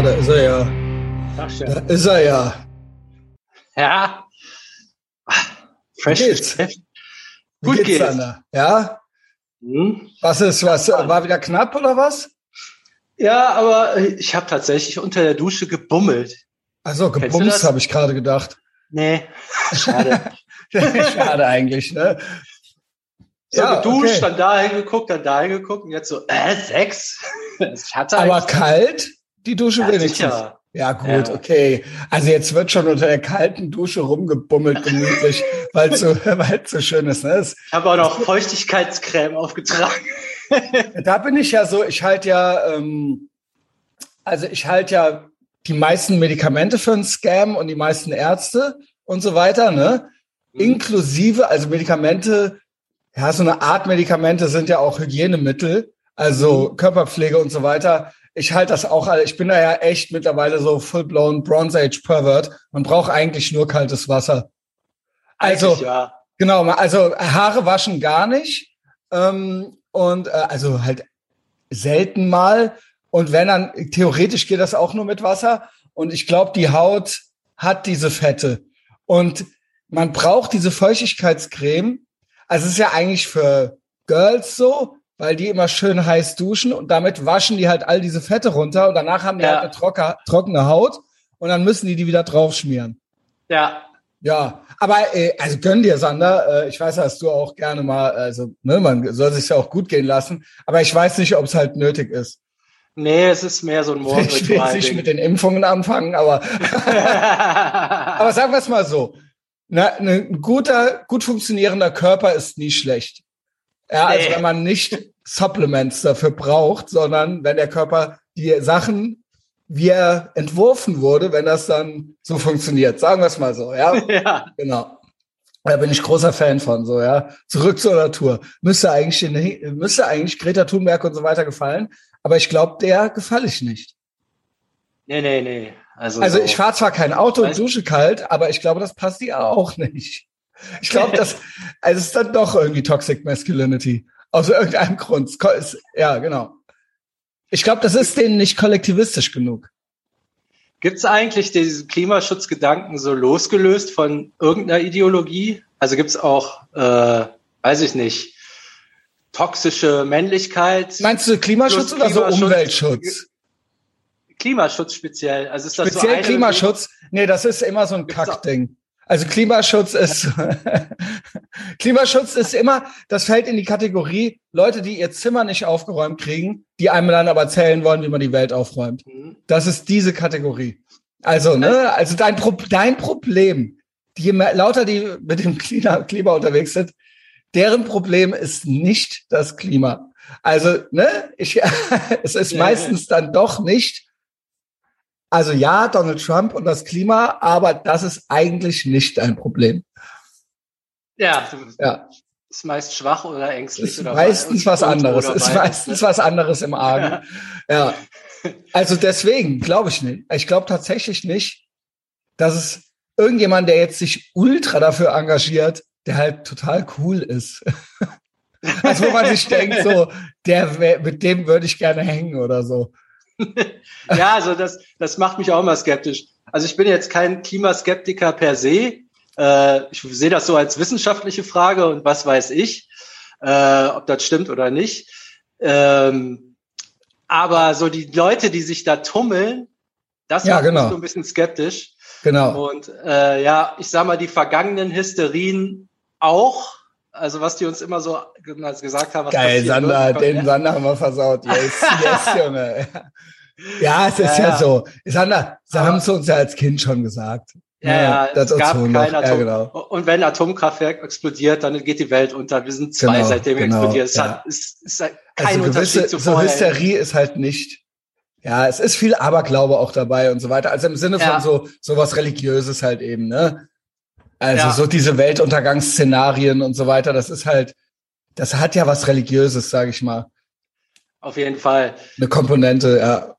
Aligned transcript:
Ja, 0.00 0.06
da 0.06 0.14
ist 0.14 0.28
er 0.28 0.42
ja. 0.42 0.64
Da 1.36 1.46
ist 1.92 2.06
er 2.06 2.22
ja. 2.24 2.66
Ja. 3.76 4.24
Fresh 6.02 6.18
geht's? 6.20 6.56
Gut 7.62 7.76
geht's, 7.76 7.86
geht's. 7.86 7.98
Sander? 8.06 8.42
Ja? 8.50 8.98
Hm. 9.60 10.08
Was 10.22 10.40
ist, 10.40 10.64
was, 10.64 10.88
war 10.88 11.22
wieder 11.22 11.38
knapp 11.38 11.76
oder 11.76 11.98
was? 11.98 12.30
Ja, 13.18 13.50
aber 13.50 13.98
ich 13.98 14.34
habe 14.34 14.46
tatsächlich 14.46 14.98
unter 14.98 15.22
der 15.22 15.34
Dusche 15.34 15.66
gebummelt. 15.66 16.34
Also 16.82 17.12
gebumst, 17.12 17.62
habe 17.64 17.76
ich 17.76 17.90
gerade 17.90 18.14
gedacht. 18.14 18.56
Nee, 18.88 19.28
schade. 19.74 20.32
Schade 20.72 21.46
eigentlich, 21.46 21.92
ne? 21.92 22.18
So 23.50 23.60
Ja, 23.60 23.82
geduscht, 23.82 24.12
okay. 24.12 24.20
dann 24.22 24.36
dahin 24.38 24.76
geguckt, 24.78 25.10
dann 25.10 25.22
dahin 25.22 25.50
geguckt 25.50 25.84
und 25.84 25.90
jetzt 25.90 26.08
so, 26.08 26.26
äh, 26.26 26.56
sechs? 26.56 27.22
Ich 27.58 27.94
hatte 27.94 28.16
Aber 28.16 28.40
kalt, 28.46 29.19
die 29.46 29.56
Dusche 29.56 29.82
ja, 29.82 29.88
wenigstens. 29.88 30.16
sicher. 30.18 30.60
Ja, 30.72 30.92
gut, 30.92 31.28
Ja. 31.28 31.34
okay. 31.34 31.84
Also 32.10 32.28
jetzt 32.30 32.54
wird 32.54 32.70
schon 32.70 32.86
unter 32.86 33.06
der 33.06 33.20
kalten 33.20 33.70
Dusche 33.70 34.02
rumgebummelt, 34.02 34.84
gemütlich, 34.84 35.42
weil 35.72 35.92
es 35.92 36.00
so, 36.00 36.14
weil's 36.24 36.70
so 36.70 36.80
schön 36.80 37.06
ist. 37.08 37.24
Ne? 37.24 37.32
Es, 37.32 37.56
Ich 37.66 37.72
habe 37.72 37.90
auch 37.90 37.96
noch 37.96 38.20
Feuchtigkeitscreme 38.20 39.36
aufgetragen. 39.36 40.04
da 41.04 41.18
bin 41.18 41.36
ich 41.36 41.52
ja 41.52 41.66
so, 41.66 41.84
ich 41.84 42.02
halte 42.02 42.28
ja, 42.28 42.74
ähm, 42.74 43.28
also 44.24 44.46
ich 44.46 44.66
halte 44.66 44.94
ja 44.94 45.26
die 45.66 45.72
meisten 45.74 46.18
Medikamente 46.18 46.78
für 46.78 46.92
einen 46.92 47.04
Scam 47.04 47.56
und 47.56 47.66
die 47.68 47.74
meisten 47.74 48.12
Ärzte 48.12 48.76
und 49.04 49.20
so 49.22 49.34
weiter, 49.34 49.70
ne? 49.72 50.08
Mhm. 50.52 50.60
Inklusive, 50.60 51.48
also 51.48 51.68
Medikamente, 51.68 52.60
ja, 53.16 53.32
so 53.32 53.42
eine 53.42 53.60
Art 53.60 53.86
Medikamente 53.86 54.48
sind 54.48 54.68
ja 54.68 54.78
auch 54.78 55.00
Hygienemittel, 55.00 55.92
also 56.14 56.74
Körperpflege 56.74 57.38
und 57.38 57.50
so 57.50 57.62
weiter. 57.62 58.12
Ich 58.40 58.54
halte 58.54 58.72
das 58.72 58.86
auch, 58.86 59.14
ich 59.22 59.36
bin 59.36 59.48
da 59.48 59.60
ja 59.60 59.74
echt 59.74 60.12
mittlerweile 60.12 60.60
so 60.60 60.80
full-blown 60.80 61.42
Bronze 61.42 61.78
Age 61.78 62.00
Pervert. 62.02 62.50
Man 62.72 62.82
braucht 62.82 63.10
eigentlich 63.10 63.52
nur 63.52 63.68
kaltes 63.68 64.08
Wasser. 64.08 64.48
Also, 65.36 65.74
ja. 65.74 66.14
Genau, 66.38 66.62
also 66.64 67.14
Haare 67.18 67.66
waschen 67.66 68.00
gar 68.00 68.26
nicht. 68.26 68.74
Ähm, 69.10 69.76
und 69.90 70.28
äh, 70.28 70.30
also 70.30 70.82
halt 70.82 71.04
selten 71.68 72.30
mal. 72.30 72.78
Und 73.10 73.30
wenn 73.30 73.48
dann, 73.48 73.72
theoretisch 73.90 74.46
geht 74.46 74.58
das 74.58 74.74
auch 74.74 74.94
nur 74.94 75.04
mit 75.04 75.22
Wasser. 75.22 75.68
Und 75.92 76.10
ich 76.10 76.26
glaube, 76.26 76.52
die 76.54 76.70
Haut 76.70 77.20
hat 77.58 77.84
diese 77.84 78.10
Fette. 78.10 78.64
Und 79.04 79.44
man 79.88 80.14
braucht 80.14 80.54
diese 80.54 80.70
Feuchtigkeitscreme. 80.70 82.06
Also 82.48 82.64
es 82.64 82.72
ist 82.72 82.78
ja 82.78 82.92
eigentlich 82.92 83.28
für 83.28 83.76
Girls 84.06 84.56
so, 84.56 84.96
weil 85.20 85.36
die 85.36 85.48
immer 85.48 85.68
schön 85.68 86.04
heiß 86.04 86.34
duschen 86.36 86.72
und 86.72 86.90
damit 86.90 87.24
waschen 87.26 87.56
die 87.58 87.68
halt 87.68 87.86
all 87.86 88.00
diese 88.00 88.20
Fette 88.20 88.48
runter 88.50 88.88
und 88.88 88.94
danach 88.94 89.22
haben 89.22 89.38
die 89.38 89.44
Ja. 89.44 89.50
halt 89.52 89.60
eine 89.62 89.70
trocker, 89.70 90.18
trockene 90.26 90.66
Haut 90.66 90.98
und 91.38 91.48
dann 91.48 91.62
müssen 91.64 91.86
die 91.86 91.96
die 91.96 92.06
wieder 92.06 92.22
draufschmieren. 92.24 93.00
Ja, 93.48 93.82
Ja, 94.22 94.62
aber 94.78 95.14
äh, 95.14 95.32
also 95.38 95.58
gönn 95.58 95.82
dir, 95.82 95.96
Sander. 95.96 96.64
Äh, 96.64 96.68
ich 96.68 96.78
weiß, 96.78 96.96
dass 96.96 97.18
du 97.18 97.30
auch 97.30 97.54
gerne 97.56 97.82
mal, 97.82 98.10
also 98.12 98.52
ne, 98.62 98.78
man 98.78 99.12
soll 99.14 99.32
sich 99.32 99.48
ja 99.48 99.56
auch 99.56 99.70
gut 99.70 99.88
gehen 99.88 100.04
lassen. 100.06 100.44
Aber 100.66 100.80
ich 100.82 100.94
weiß 100.94 101.16
nicht, 101.18 101.34
ob 101.36 101.44
es 101.46 101.54
halt 101.54 101.74
nötig 101.76 102.10
ist. 102.10 102.40
nee, 102.96 103.28
es 103.30 103.42
ist 103.44 103.62
mehr 103.62 103.82
so 103.84 103.94
ein 103.94 104.02
Ich 104.28 104.48
will 104.48 104.56
jetzt 104.58 104.74
nicht 104.74 104.94
mit 104.94 105.06
den 105.06 105.16
Impfungen 105.18 105.64
anfangen, 105.64 106.14
aber 106.14 106.42
aber 108.18 108.32
sagen 108.32 108.52
wir 108.52 108.58
es 108.58 108.68
mal 108.68 108.84
so: 108.84 109.14
ne, 109.68 109.92
ne, 110.00 110.12
Ein 110.30 110.40
guter, 110.40 111.04
gut 111.08 111.24
funktionierender 111.24 111.90
Körper 111.90 112.32
ist 112.34 112.58
nie 112.58 112.70
schlecht. 112.70 113.22
Ja, 113.90 114.06
also 114.06 114.28
Nee. 114.28 114.34
wenn 114.36 114.42
man 114.42 114.62
nicht 114.62 115.09
Supplements 115.32 116.02
dafür 116.02 116.32
braucht, 116.32 116.88
sondern 116.88 117.44
wenn 117.44 117.56
der 117.56 117.68
Körper 117.68 118.18
die 118.36 118.52
Sachen, 118.60 119.22
wie 119.68 119.90
er 119.90 120.32
entworfen 120.34 121.00
wurde, 121.00 121.30
wenn 121.30 121.44
das 121.44 121.66
dann 121.66 122.16
so 122.22 122.36
funktioniert. 122.38 122.98
Sagen 122.98 123.22
wir 123.22 123.26
es 123.26 123.38
mal 123.38 123.54
so, 123.54 123.72
ja. 123.72 123.94
ja. 124.08 124.46
Genau. 124.56 124.98
Da 125.62 125.76
bin 125.76 125.90
ich 125.90 126.02
großer 126.02 126.32
Fan 126.32 126.58
von, 126.58 126.84
so, 126.84 127.00
ja. 127.00 127.28
Zurück 127.46 127.78
zur 127.78 127.94
Natur. 127.94 128.40
Müsste 128.60 128.90
eigentlich, 128.90 129.22
müsste 129.72 130.08
eigentlich 130.08 130.38
Greta 130.40 130.64
Thunberg 130.64 131.04
und 131.04 131.14
so 131.14 131.22
weiter 131.22 131.44
gefallen. 131.44 131.90
Aber 132.24 132.36
ich 132.36 132.48
glaube, 132.48 132.78
der 132.80 133.10
gefalle 133.10 133.46
ich 133.46 133.62
nicht. 133.62 133.94
Nee, 135.06 135.22
nee, 135.22 135.42
nee. 135.42 135.72
Also, 135.94 136.20
Also 136.22 136.38
so. 136.38 136.44
ich 136.44 136.56
fahre 136.56 136.74
zwar 136.74 136.90
kein 136.90 137.12
Auto 137.12 137.44
und 137.44 137.56
dusche 137.56 137.84
kalt, 137.84 138.32
aber 138.32 138.50
ich 138.50 138.60
glaube, 138.60 138.80
das 138.80 138.94
passt 138.94 139.20
ihr 139.22 139.38
auch 139.38 139.76
nicht. 139.76 140.26
Ich 140.80 140.90
glaube, 140.90 141.16
das, 141.16 141.36
also 141.80 141.98
es 142.00 142.06
ist 142.06 142.16
dann 142.16 142.32
doch 142.32 142.56
irgendwie 142.56 142.82
Toxic 142.82 143.24
Masculinity. 143.24 144.06
Aus 144.32 144.48
irgendeinem 144.48 144.96
Grund. 144.96 145.28
Es 145.28 145.74
es- 145.74 145.82
Ja, 145.94 146.18
genau. 146.18 146.54
Ich 147.50 147.62
glaube, 147.64 147.82
das 147.82 147.94
ist 147.94 148.16
denen 148.16 148.36
nicht 148.36 148.56
kollektivistisch 148.56 149.32
genug. 149.32 149.70
Gibt's 150.80 151.04
eigentlich 151.04 151.50
diesen 151.50 151.88
Klimaschutzgedanken 151.88 152.98
so 152.98 153.12
losgelöst 153.12 153.90
von 153.90 154.32
irgendeiner 154.40 154.80
Ideologie? 154.80 155.62
Also 155.78 155.96
gibt's 155.96 156.16
auch, 156.16 156.62
äh, 156.74 157.26
weiß 157.62 157.80
ich 157.82 157.94
nicht, 157.94 158.34
toxische 159.32 160.04
Männlichkeit? 160.04 160.96
Meinst 161.00 161.26
du 161.28 161.38
Klimaschutz 161.38 161.92
oder 161.92 162.08
so 162.08 162.20
Klimaschutz. 162.20 162.42
Umweltschutz? 162.42 163.26
Klimaschutz 164.38 164.94
speziell. 164.94 165.48
Also 165.48 165.66
ist 165.66 165.78
das 165.78 165.88
so 165.88 165.92
Speziell 165.98 166.14
eine 166.14 166.22
Klimaschutz? 166.22 166.88
Nee, 167.10 167.26
das 167.26 167.44
ist 167.44 167.62
immer 167.62 167.86
so 167.86 167.96
ein 167.96 168.06
Kackding. 168.06 168.76
Also 169.10 169.26
Klimaschutz 169.26 169.94
ist 169.94 170.28
Klimaschutz 171.80 172.36
ist 172.36 172.54
immer, 172.54 172.84
das 173.08 173.24
fällt 173.24 173.48
in 173.48 173.56
die 173.56 173.64
Kategorie 173.64 174.38
Leute, 174.52 174.82
die 174.82 175.00
ihr 175.00 175.10
Zimmer 175.10 175.42
nicht 175.42 175.64
aufgeräumt 175.64 176.20
kriegen, 176.20 176.64
die 176.78 176.90
einem 176.90 177.08
dann 177.08 177.26
aber 177.26 177.40
erzählen 177.42 177.82
wollen, 177.82 178.02
wie 178.02 178.08
man 178.08 178.20
die 178.20 178.30
Welt 178.30 178.52
aufräumt. 178.52 179.02
Hm. 179.04 179.34
Das 179.48 179.66
ist 179.66 179.88
diese 179.88 180.12
Kategorie. 180.12 180.78
Also, 181.24 181.56
ne, 181.56 181.92
also 181.92 182.14
dein, 182.14 182.36
Pro 182.36 182.52
dein 182.52 182.98
Problem, 182.98 183.80
je 184.16 184.32
mehr, 184.32 184.54
lauter 184.54 184.84
die 184.84 185.08
mit 185.20 185.42
dem 185.42 185.58
Klima, 185.58 186.04
Klima 186.04 186.30
unterwegs 186.30 186.74
sind, 186.74 186.92
deren 187.52 187.86
Problem 187.86 188.32
ist 188.32 188.64
nicht 188.64 189.24
das 189.28 189.56
Klima. 189.56 190.12
Also, 190.44 190.84
ne, 190.92 191.08
ich, 191.36 191.60
es 192.22 192.36
ist 192.36 192.52
Ja. 192.52 192.58
meistens 192.60 193.06
dann 193.06 193.32
doch 193.32 193.58
nicht, 193.58 194.06
also 195.30 195.52
ja, 195.52 195.88
Donald 195.88 196.22
Trump 196.24 196.54
und 196.54 196.64
das 196.64 196.84
Klima, 196.84 197.38
aber 197.40 197.72
das 197.74 198.02
ist 198.02 198.24
eigentlich 198.28 198.84
nicht 198.84 199.18
ein 199.18 199.36
Problem. 199.36 199.84
Ja, 201.16 201.46
Ja, 201.78 202.08
ist 202.50 202.64
meist 202.64 202.94
schwach 202.96 203.24
oder 203.24 203.50
ängstlich. 203.50 203.90
ist 203.90 204.00
oder 204.00 204.14
meistens 204.14 204.66
was 204.66 204.82
anderes, 204.82 205.28
ist 205.28 205.54
meistens 205.54 206.02
was 206.02 206.18
anderes 206.18 206.62
im 206.62 206.74
Argen. 206.74 207.24
Ja. 207.68 207.94
Also 208.72 208.96
deswegen 208.96 209.60
glaube 209.60 209.90
ich 209.90 210.02
nicht. 210.02 210.24
Ich 210.32 210.46
glaube 210.46 210.66
tatsächlich 210.66 211.24
nicht, 211.24 211.66
dass 212.36 212.54
es 212.54 212.90
irgendjemand, 213.16 213.68
der 213.68 213.76
jetzt 213.76 213.98
sich 213.98 214.30
ultra 214.34 214.80
dafür 214.80 215.14
engagiert, 215.14 215.84
der 216.06 216.16
halt 216.16 216.46
total 216.46 216.86
cool 216.98 217.18
ist. 217.18 217.62
Also 218.82 219.06
wo 219.06 219.10
man 219.10 219.24
sich 219.24 219.46
denkt, 219.46 219.82
so, 219.82 220.12
der 220.44 220.98
mit 221.00 221.22
dem 221.22 221.46
würde 221.46 221.64
ich 221.64 221.78
gerne 221.78 222.02
hängen 222.02 222.34
oder 222.34 222.62
so. 222.62 222.92
Ja, 224.16 224.34
also 224.34 224.54
das, 224.54 224.78
das 224.98 225.18
macht 225.18 225.38
mich 225.38 225.52
auch 225.52 225.60
immer 225.60 225.76
skeptisch. 225.76 226.26
Also 226.50 226.66
ich 226.66 226.76
bin 226.76 226.88
jetzt 226.88 227.10
kein 227.10 227.42
Klimaskeptiker 227.42 228.32
per 228.32 228.56
se. 228.56 229.00
Äh, 229.38 229.82
ich 229.90 230.02
sehe 230.02 230.30
das 230.30 230.46
so 230.46 230.56
als 230.56 230.78
wissenschaftliche 230.78 231.44
Frage 231.44 231.86
und 231.86 232.04
was 232.04 232.26
weiß 232.26 232.50
ich, 232.50 232.88
äh, 233.40 233.86
ob 233.86 234.06
das 234.06 234.24
stimmt 234.24 234.50
oder 234.50 234.70
nicht. 234.70 235.10
Ähm, 235.60 236.56
aber 237.28 237.74
so 237.74 237.88
die 237.88 238.06
Leute, 238.06 238.50
die 238.50 238.62
sich 238.62 238.82
da 238.84 238.96
tummeln, 238.96 239.68
das 240.26 240.44
Ja, 240.44 240.56
macht 240.56 240.64
genau. 240.64 240.82
mich 240.82 240.90
so 240.90 240.96
ein 240.96 241.00
bisschen 241.00 241.24
skeptisch. 241.24 241.92
Genau. 242.22 242.68
Und 242.70 242.88
äh, 243.04 243.42
ja, 243.42 243.76
ich 243.78 243.88
sag 243.88 244.06
mal, 244.06 244.18
die 244.18 244.28
vergangenen 244.28 244.90
Hysterien 244.92 245.88
auch. 246.18 246.79
Also 247.20 247.40
was 247.40 247.56
die 247.56 247.66
uns 247.66 247.82
immer 247.82 248.00
so 248.00 248.18
gesagt 248.42 249.14
haben. 249.14 249.26
Was 249.26 249.34
Geil, 249.34 249.64
Sander, 249.64 250.06
wird. 250.14 250.20
den 250.22 250.44
Sander 250.44 250.72
haben 250.72 250.84
wir 250.84 250.96
versaut. 250.96 251.44
Yes, 251.44 251.54
yes, 252.02 252.44
Junge. 252.44 252.88
Ja, 253.80 254.08
es 254.08 254.18
ist 254.18 254.38
Ja, 254.38 254.44
ja, 254.44 254.48
ja. 254.50 254.56
so. 254.56 254.84
Sander, 255.04 255.58
sie 255.64 255.78
haben 255.78 255.98
es 255.98 256.08
uns 256.08 256.26
ja 256.26 256.36
als 256.36 256.54
Kind 256.56 256.80
schon 256.80 257.02
gesagt. 257.02 257.50
Ja, 257.82 258.02
ja, 258.02 258.28
das 258.34 258.50
es 258.50 258.58
gab 258.58 258.72
kein 258.74 258.92
noch. 258.92 259.00
Atom. 259.02 259.22
Ja, 259.22 259.36
genau. 259.36 259.86
Und 259.90 260.06
wenn 260.06 260.22
ein 260.22 260.28
Atomkraftwerk 260.28 261.02
explodiert, 261.02 261.62
dann 261.62 261.82
geht 261.82 261.98
die 261.98 262.10
Welt 262.10 262.32
unter. 262.34 262.64
Wir 262.64 262.72
sind 262.72 262.94
zwei, 262.94 263.16
Genau, 263.18 263.28
seitdem 263.28 263.56
genau, 263.58 263.76
explodiert. 263.76 264.06
Es 264.08 264.14
ja. 264.16 264.24
hat, 264.24 264.46
ist, 264.46 264.82
ist 264.82 265.00
halt 265.00 265.14
kein 265.36 265.46
Also 265.46 265.58
gewisse, 265.60 265.78
Unterschied 265.78 266.10
zu 266.10 266.18
so 266.18 266.32
vorher. 266.32 266.48
Hysterie 266.50 266.96
ist 266.96 267.14
halt 267.14 267.36
nicht. 267.36 267.80
Ja, 268.42 268.66
es 268.68 268.80
ist 268.80 268.96
viel 268.96 269.14
Aberglaube 269.14 269.78
auch 269.78 269.92
dabei 269.92 270.30
und 270.32 270.40
so 270.40 270.48
weiter. 270.50 270.70
Also 270.70 270.86
im 270.86 270.96
Sinne 270.96 271.18
Ja. 271.18 271.40
von 271.40 271.42
so 271.42 271.68
sowas 271.80 272.16
religiöses 272.16 272.82
halt 272.82 273.02
eben, 273.02 273.28
ne? 273.28 273.68
Also 274.40 274.66
Ja. 274.66 274.72
so 274.72 274.86
diese 274.86 275.16
Weltuntergangsszenarien 275.18 276.62
und 276.62 276.74
so 276.74 276.86
weiter, 276.88 277.12
das 277.12 277.30
ist 277.30 277.46
halt, 277.46 277.74
das 278.34 278.54
hat 278.54 278.74
ja 278.74 278.86
was 278.86 279.06
religiöses, 279.06 279.70
sage 279.70 279.90
ich 279.90 280.02
mal, 280.02 280.26
Auf 281.20 281.36
jeden 281.36 281.58
Fall. 281.58 281.94
eine 282.18 282.28
Komponente. 282.28 282.98
Ja, 282.98 283.36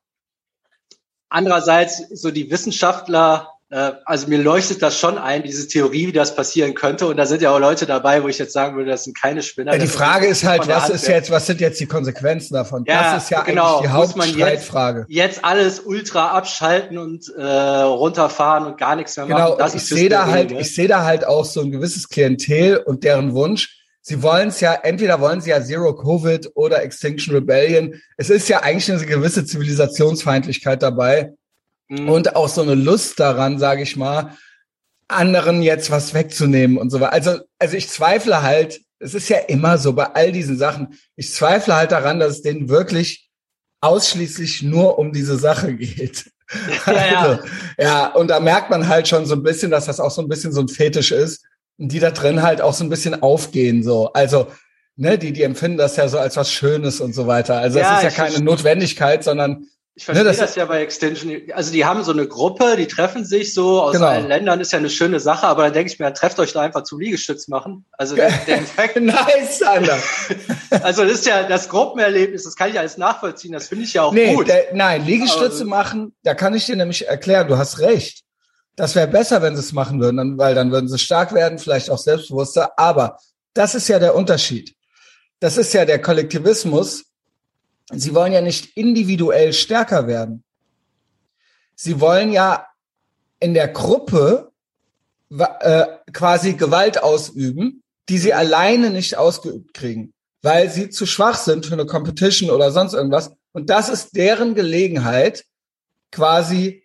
Andererseits, 1.30 2.04
so 2.14 2.30
die 2.30 2.52
Wissenschaftler, 2.52 3.50
also 3.72 4.28
mir 4.28 4.38
leuchtet 4.38 4.82
das 4.82 5.00
schon 5.00 5.18
ein, 5.18 5.44
diese 5.44 5.66
Theorie, 5.66 6.08
wie 6.08 6.12
das 6.12 6.36
passieren 6.36 6.74
könnte. 6.74 7.08
Und 7.08 7.16
da 7.16 7.26
sind 7.26 7.42
ja 7.42 7.52
auch 7.52 7.60
Leute 7.60 7.86
dabei, 7.86 8.22
wo 8.22 8.28
ich 8.28 8.38
jetzt 8.38 8.52
sagen 8.52 8.76
würde, 8.76 8.92
das 8.92 9.06
sind 9.06 9.20
keine 9.20 9.42
Spinner. 9.42 9.72
Ja, 9.72 9.78
die 9.78 9.88
Frage 9.88 10.28
ist 10.28 10.44
halt, 10.44 10.68
was 10.68 10.90
ist 10.90 11.08
jetzt, 11.08 11.32
was 11.32 11.46
sind 11.46 11.62
jetzt 11.62 11.80
die 11.80 11.86
Konsequenzen 11.86 12.54
davon? 12.54 12.84
Ja, 12.86 13.14
das 13.14 13.24
ist 13.24 13.30
ja 13.30 13.42
genau. 13.44 13.78
eigentlich 13.78 13.82
die 13.82 13.94
Hauptstreitfrage. 13.94 15.06
Jetzt, 15.08 15.36
jetzt 15.36 15.46
alles 15.46 15.80
ultra 15.80 16.32
abschalten 16.32 16.98
und 16.98 17.34
äh, 17.34 17.42
runterfahren 17.42 18.66
und 18.66 18.78
gar 18.78 18.98
nichts 18.98 19.16
mehr 19.16 19.26
machen. 19.26 19.44
Genau, 19.46 19.58
das 19.58 19.74
ich 19.74 19.86
sehe 19.86 20.10
da 20.10 20.28
halt, 20.28 20.52
ne? 20.52 20.60
ich 20.60 20.76
sehe 20.76 20.90
da 20.90 21.06
halt 21.06 21.26
auch 21.26 21.46
so 21.46 21.62
ein 21.62 21.72
gewisses 21.72 22.10
Klientel 22.10 22.78
und 22.78 23.06
deren 23.06 23.34
Wunsch. 23.34 23.78
Sie 24.02 24.22
wollen 24.22 24.50
es 24.50 24.60
ja, 24.60 24.74
entweder 24.74 25.22
wollen 25.22 25.40
sie 25.40 25.52
ja 25.52 25.64
Zero 25.64 25.96
Covid 25.96 26.52
oder 26.56 26.82
Extinction 26.84 27.36
Rebellion. 27.36 28.02
Es 28.18 28.30
ist 28.30 28.50
ja 28.50 28.64
eigentlich 28.64 28.92
eine 28.92 29.06
gewisse 29.06 29.46
Zivilisationsfeindlichkeit 29.46 30.82
dabei 30.82 31.34
mhm. 31.92 32.10
und 32.10 32.36
auch 32.36 32.48
so 32.48 32.62
eine 32.62 32.76
Lust 32.76 33.20
daran, 33.20 33.60
sage 33.60 33.84
ich 33.84 33.98
mal, 33.98 34.36
anderen 35.08 35.62
jetzt 35.62 35.92
was 35.92 36.14
wegzunehmen 36.14 36.78
und 36.78 36.90
so 36.90 37.00
weiter. 37.00 37.14
Also, 37.14 37.40
also 37.60 37.78
ich 37.78 37.90
zweifle 37.90 38.42
halt, 38.42 38.82
es 39.00 39.14
ist 39.14 39.30
ja 39.30 39.38
immer 39.38 39.78
so 39.78 39.94
bei 39.94 40.06
all 40.06 40.32
diesen 40.32 40.58
Sachen, 40.58 40.98
ich 41.16 41.34
zweifle 41.34 41.76
halt 41.76 41.92
daran, 41.92 42.20
dass 42.20 42.32
es 42.32 42.42
denen 42.42 42.70
wirklich 42.70 43.30
ausschließlich 43.82 44.64
nur 44.64 44.98
um 45.00 45.12
diese 45.12 45.38
Sache 45.38 45.74
geht. 45.76 46.32
Ja, 46.86 46.94
also, 46.96 47.44
ja. 47.78 47.84
ja, 47.86 48.08
und 48.08 48.28
da 48.28 48.42
merkt 48.42 48.70
man 48.70 48.90
halt 48.90 49.08
schon 49.08 49.26
so 49.26 49.36
ein 49.36 49.42
bisschen, 49.42 49.72
dass 49.72 49.86
das 49.86 50.02
auch 50.02 50.12
so 50.12 50.22
ein 50.22 50.28
bisschen 50.28 50.52
so 50.52 50.60
ein 50.60 50.68
Fetisch 50.68 51.14
ist 51.14 51.46
und 51.78 51.94
die 51.94 52.00
da 52.00 52.12
drin 52.12 52.42
halt 52.42 52.60
auch 52.60 52.74
so 52.74 52.84
ein 52.84 52.90
bisschen 52.90 53.24
aufgehen, 53.24 53.84
so. 53.84 54.12
Also, 54.12 54.48
ne, 54.98 55.18
die, 55.18 55.32
die 55.32 55.44
empfinden 55.44 55.78
das 55.78 55.96
ja 55.96 56.10
so 56.10 56.20
als 56.20 56.36
was 56.36 56.52
Schönes 56.52 57.00
und 57.00 57.16
so 57.16 57.26
weiter. 57.26 57.58
Also, 57.58 57.80
ja, 57.80 58.00
es 58.00 58.04
ist 58.04 58.18
ja 58.18 58.26
keine 58.26 58.44
Notwendigkeit, 58.44 59.24
sondern 59.24 59.66
ich 59.94 60.06
verstehe 60.06 60.24
ne, 60.24 60.30
das, 60.30 60.38
das, 60.38 60.56
ja 60.56 60.66
bei 60.66 60.82
Extension. 60.82 61.42
Also 61.54 61.74
die 61.74 61.84
haben 61.84 62.04
so 62.04 62.14
eine 62.14 62.26
Gruppe, 62.26 62.78
die 62.78 62.88
treffen 62.88 63.26
sich 63.26 63.54
so 63.54 63.82
aus 63.82 63.94
genau. 63.94 64.08
allen 64.08 64.28
Ländern, 64.30 64.62
ist 64.62 64.72
ja 64.72 64.80
eine 64.80 64.90
schöne 64.90 65.20
Sache, 65.20 65.46
aber 65.46 65.64
dann 65.64 65.74
denke 65.74 65.92
ich 65.92 66.00
mir, 66.00 66.14
trefft 66.14 66.40
euch 66.40 66.54
da 66.54 66.62
einfach 66.62 66.84
zum 66.84 67.00
Liegestütz 67.00 67.50
machen. 67.50 67.86
Also 67.98 68.16
der, 68.16 68.32
der 68.48 68.58
Effekt. 68.62 69.02
nice, 69.02 69.62
Alter. 69.62 69.98
also 70.84 71.04
das 71.04 71.14
ist 71.16 71.26
ja 71.26 71.44
das 71.44 71.68
Gruppenerlebnis, 71.68 72.44
das 72.44 72.56
kann 72.56 72.70
ich 72.70 72.80
alles 72.80 72.98
nachvollziehen, 72.98 73.52
das 73.52 73.68
finde 73.68 73.84
ich 73.84 73.94
ja 73.94 74.04
auch 74.04 74.14
nee, 74.14 74.34
gut. 74.34 74.48
Der, 74.48 74.68
nein, 74.74 75.06
Liegestütze 75.06 75.62
aber, 75.62 75.70
machen, 75.70 76.16
da 76.24 76.36
kann 76.36 76.54
ich 76.54 76.66
dir 76.66 76.78
nämlich 76.78 77.08
erklären, 77.08 77.50
du 77.50 77.58
hast 77.58 77.80
recht. 77.80 78.24
Das 78.78 78.96
wäre 78.96 79.08
besser, 79.08 79.42
wenn 79.42 79.56
sie 79.56 79.60
es 79.60 79.74
machen 79.74 80.00
würden, 80.00 80.38
weil 80.38 80.56
dann 80.56 80.72
würden 80.72 80.88
sie 80.88 80.98
stark 80.98 81.34
werden, 81.34 81.60
vielleicht 81.60 81.90
auch 81.90 81.98
selbstbewusster. 81.98 82.80
Aber 82.80 83.18
das 83.54 83.76
ist 83.76 83.90
ja 83.90 84.00
der 84.00 84.16
Unterschied. 84.16 84.74
Das 85.42 85.58
ist 85.58 85.74
ja 85.74 85.84
der 85.84 86.02
Kollektivismus 86.02 87.11
Sie 87.92 88.14
wollen 88.16 88.34
ja 88.34 88.42
nicht 88.42 88.78
individuell 88.78 89.54
stärker 89.54 90.08
werden. 90.08 90.44
Sie 91.76 92.00
wollen 92.00 92.32
ja 92.32 92.68
in 93.40 93.54
der 93.54 93.68
Gruppe 93.68 94.52
äh, 95.38 95.86
quasi 96.14 96.54
Gewalt 96.54 97.02
ausüben, 97.02 97.84
die 98.10 98.18
sie 98.18 98.34
alleine 98.34 98.90
nicht 98.90 99.18
ausgeübt 99.18 99.74
kriegen, 99.74 100.14
weil 100.42 100.70
sie 100.70 100.90
zu 100.90 101.06
schwach 101.06 101.38
sind 101.38 101.66
für 101.66 101.74
eine 101.74 101.86
Competition 101.86 102.50
oder 102.50 102.72
sonst 102.72 102.94
irgendwas. 102.94 103.32
Und 103.52 103.70
das 103.70 103.90
ist 103.90 104.16
deren 104.16 104.56
Gelegenheit, 104.56 105.46
quasi 106.12 106.84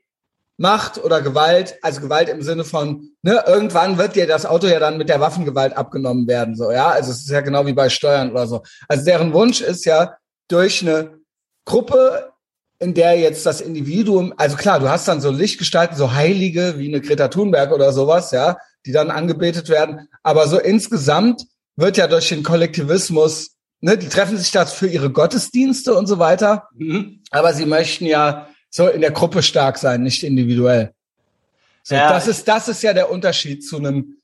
Macht 0.59 1.03
oder 1.05 1.21
Gewalt, 1.21 1.77
also 1.83 2.01
Gewalt 2.01 2.31
im 2.31 2.41
Sinne 2.41 2.65
von, 2.65 3.11
ne, 3.23 3.45
irgendwann 3.47 3.99
wird 3.99 4.17
dir 4.17 4.27
das 4.27 4.47
Auto 4.47 4.67
ja 4.67 4.79
dann 4.79 4.97
mit 4.97 5.11
der 5.11 5.21
Waffengewalt 5.21 5.77
abgenommen 5.77 6.27
werden, 6.27 6.57
so, 6.57 6.71
ja. 6.71 6.89
Also 6.89 7.11
es 7.11 7.19
ist 7.19 7.31
ja 7.31 7.43
genau 7.43 7.67
wie 7.67 7.75
bei 7.75 7.91
Steuern 7.91 8.31
oder 8.31 8.47
so. 8.47 8.63
Also 8.89 9.05
deren 9.05 9.35
Wunsch 9.35 9.61
ist 9.61 9.85
ja, 9.85 10.17
durch 10.49 10.83
eine 10.83 11.19
Gruppe, 11.65 12.33
in 12.79 12.95
der 12.95 13.19
jetzt 13.19 13.47
das 13.47 13.61
Individuum, 13.61 14.35
also 14.37 14.57
klar, 14.57 14.81
du 14.81 14.89
hast 14.89 15.09
dann 15.09 15.21
so 15.21 15.31
Lichtgestalten, 15.31 15.97
so 15.97 16.13
Heilige 16.13 16.79
wie 16.79 16.89
eine 16.89 17.01
Greta 17.01 17.29
Thunberg 17.29 17.73
oder 17.73 17.93
sowas, 17.93 18.31
ja, 18.33 18.59
die 18.85 18.93
dann 18.93 19.11
angebetet 19.11 19.69
werden. 19.69 20.09
Aber 20.23 20.47
so 20.47 20.59
insgesamt 20.59 21.43
wird 21.77 21.97
ja 21.97 22.07
durch 22.07 22.29
den 22.29 22.43
Kollektivismus, 22.43 23.57
ne, 23.81 23.97
die 23.97 24.09
treffen 24.09 24.37
sich 24.37 24.51
das 24.51 24.73
für 24.73 24.87
ihre 24.87 25.11
Gottesdienste 25.11 25.95
und 25.95 26.07
so 26.07 26.19
weiter. 26.19 26.69
Mhm. 26.75 27.23
Aber 27.31 27.55
sie 27.55 27.67
möchten 27.67 28.07
ja 28.07 28.49
so 28.71 28.89
in 28.89 29.01
der 29.01 29.11
Gruppe 29.11 29.43
stark 29.43 29.79
sein, 29.79 30.03
nicht 30.03 30.23
individuell. 30.23 30.93
So, 31.83 31.95
ja. 31.95 32.13
das 32.13 32.27
ist, 32.27 32.47
das 32.47 32.69
ist 32.69 32.83
ja 32.83 32.93
der 32.93 33.11
Unterschied 33.11 33.65
zu 33.65 33.79
einem, 33.79 34.19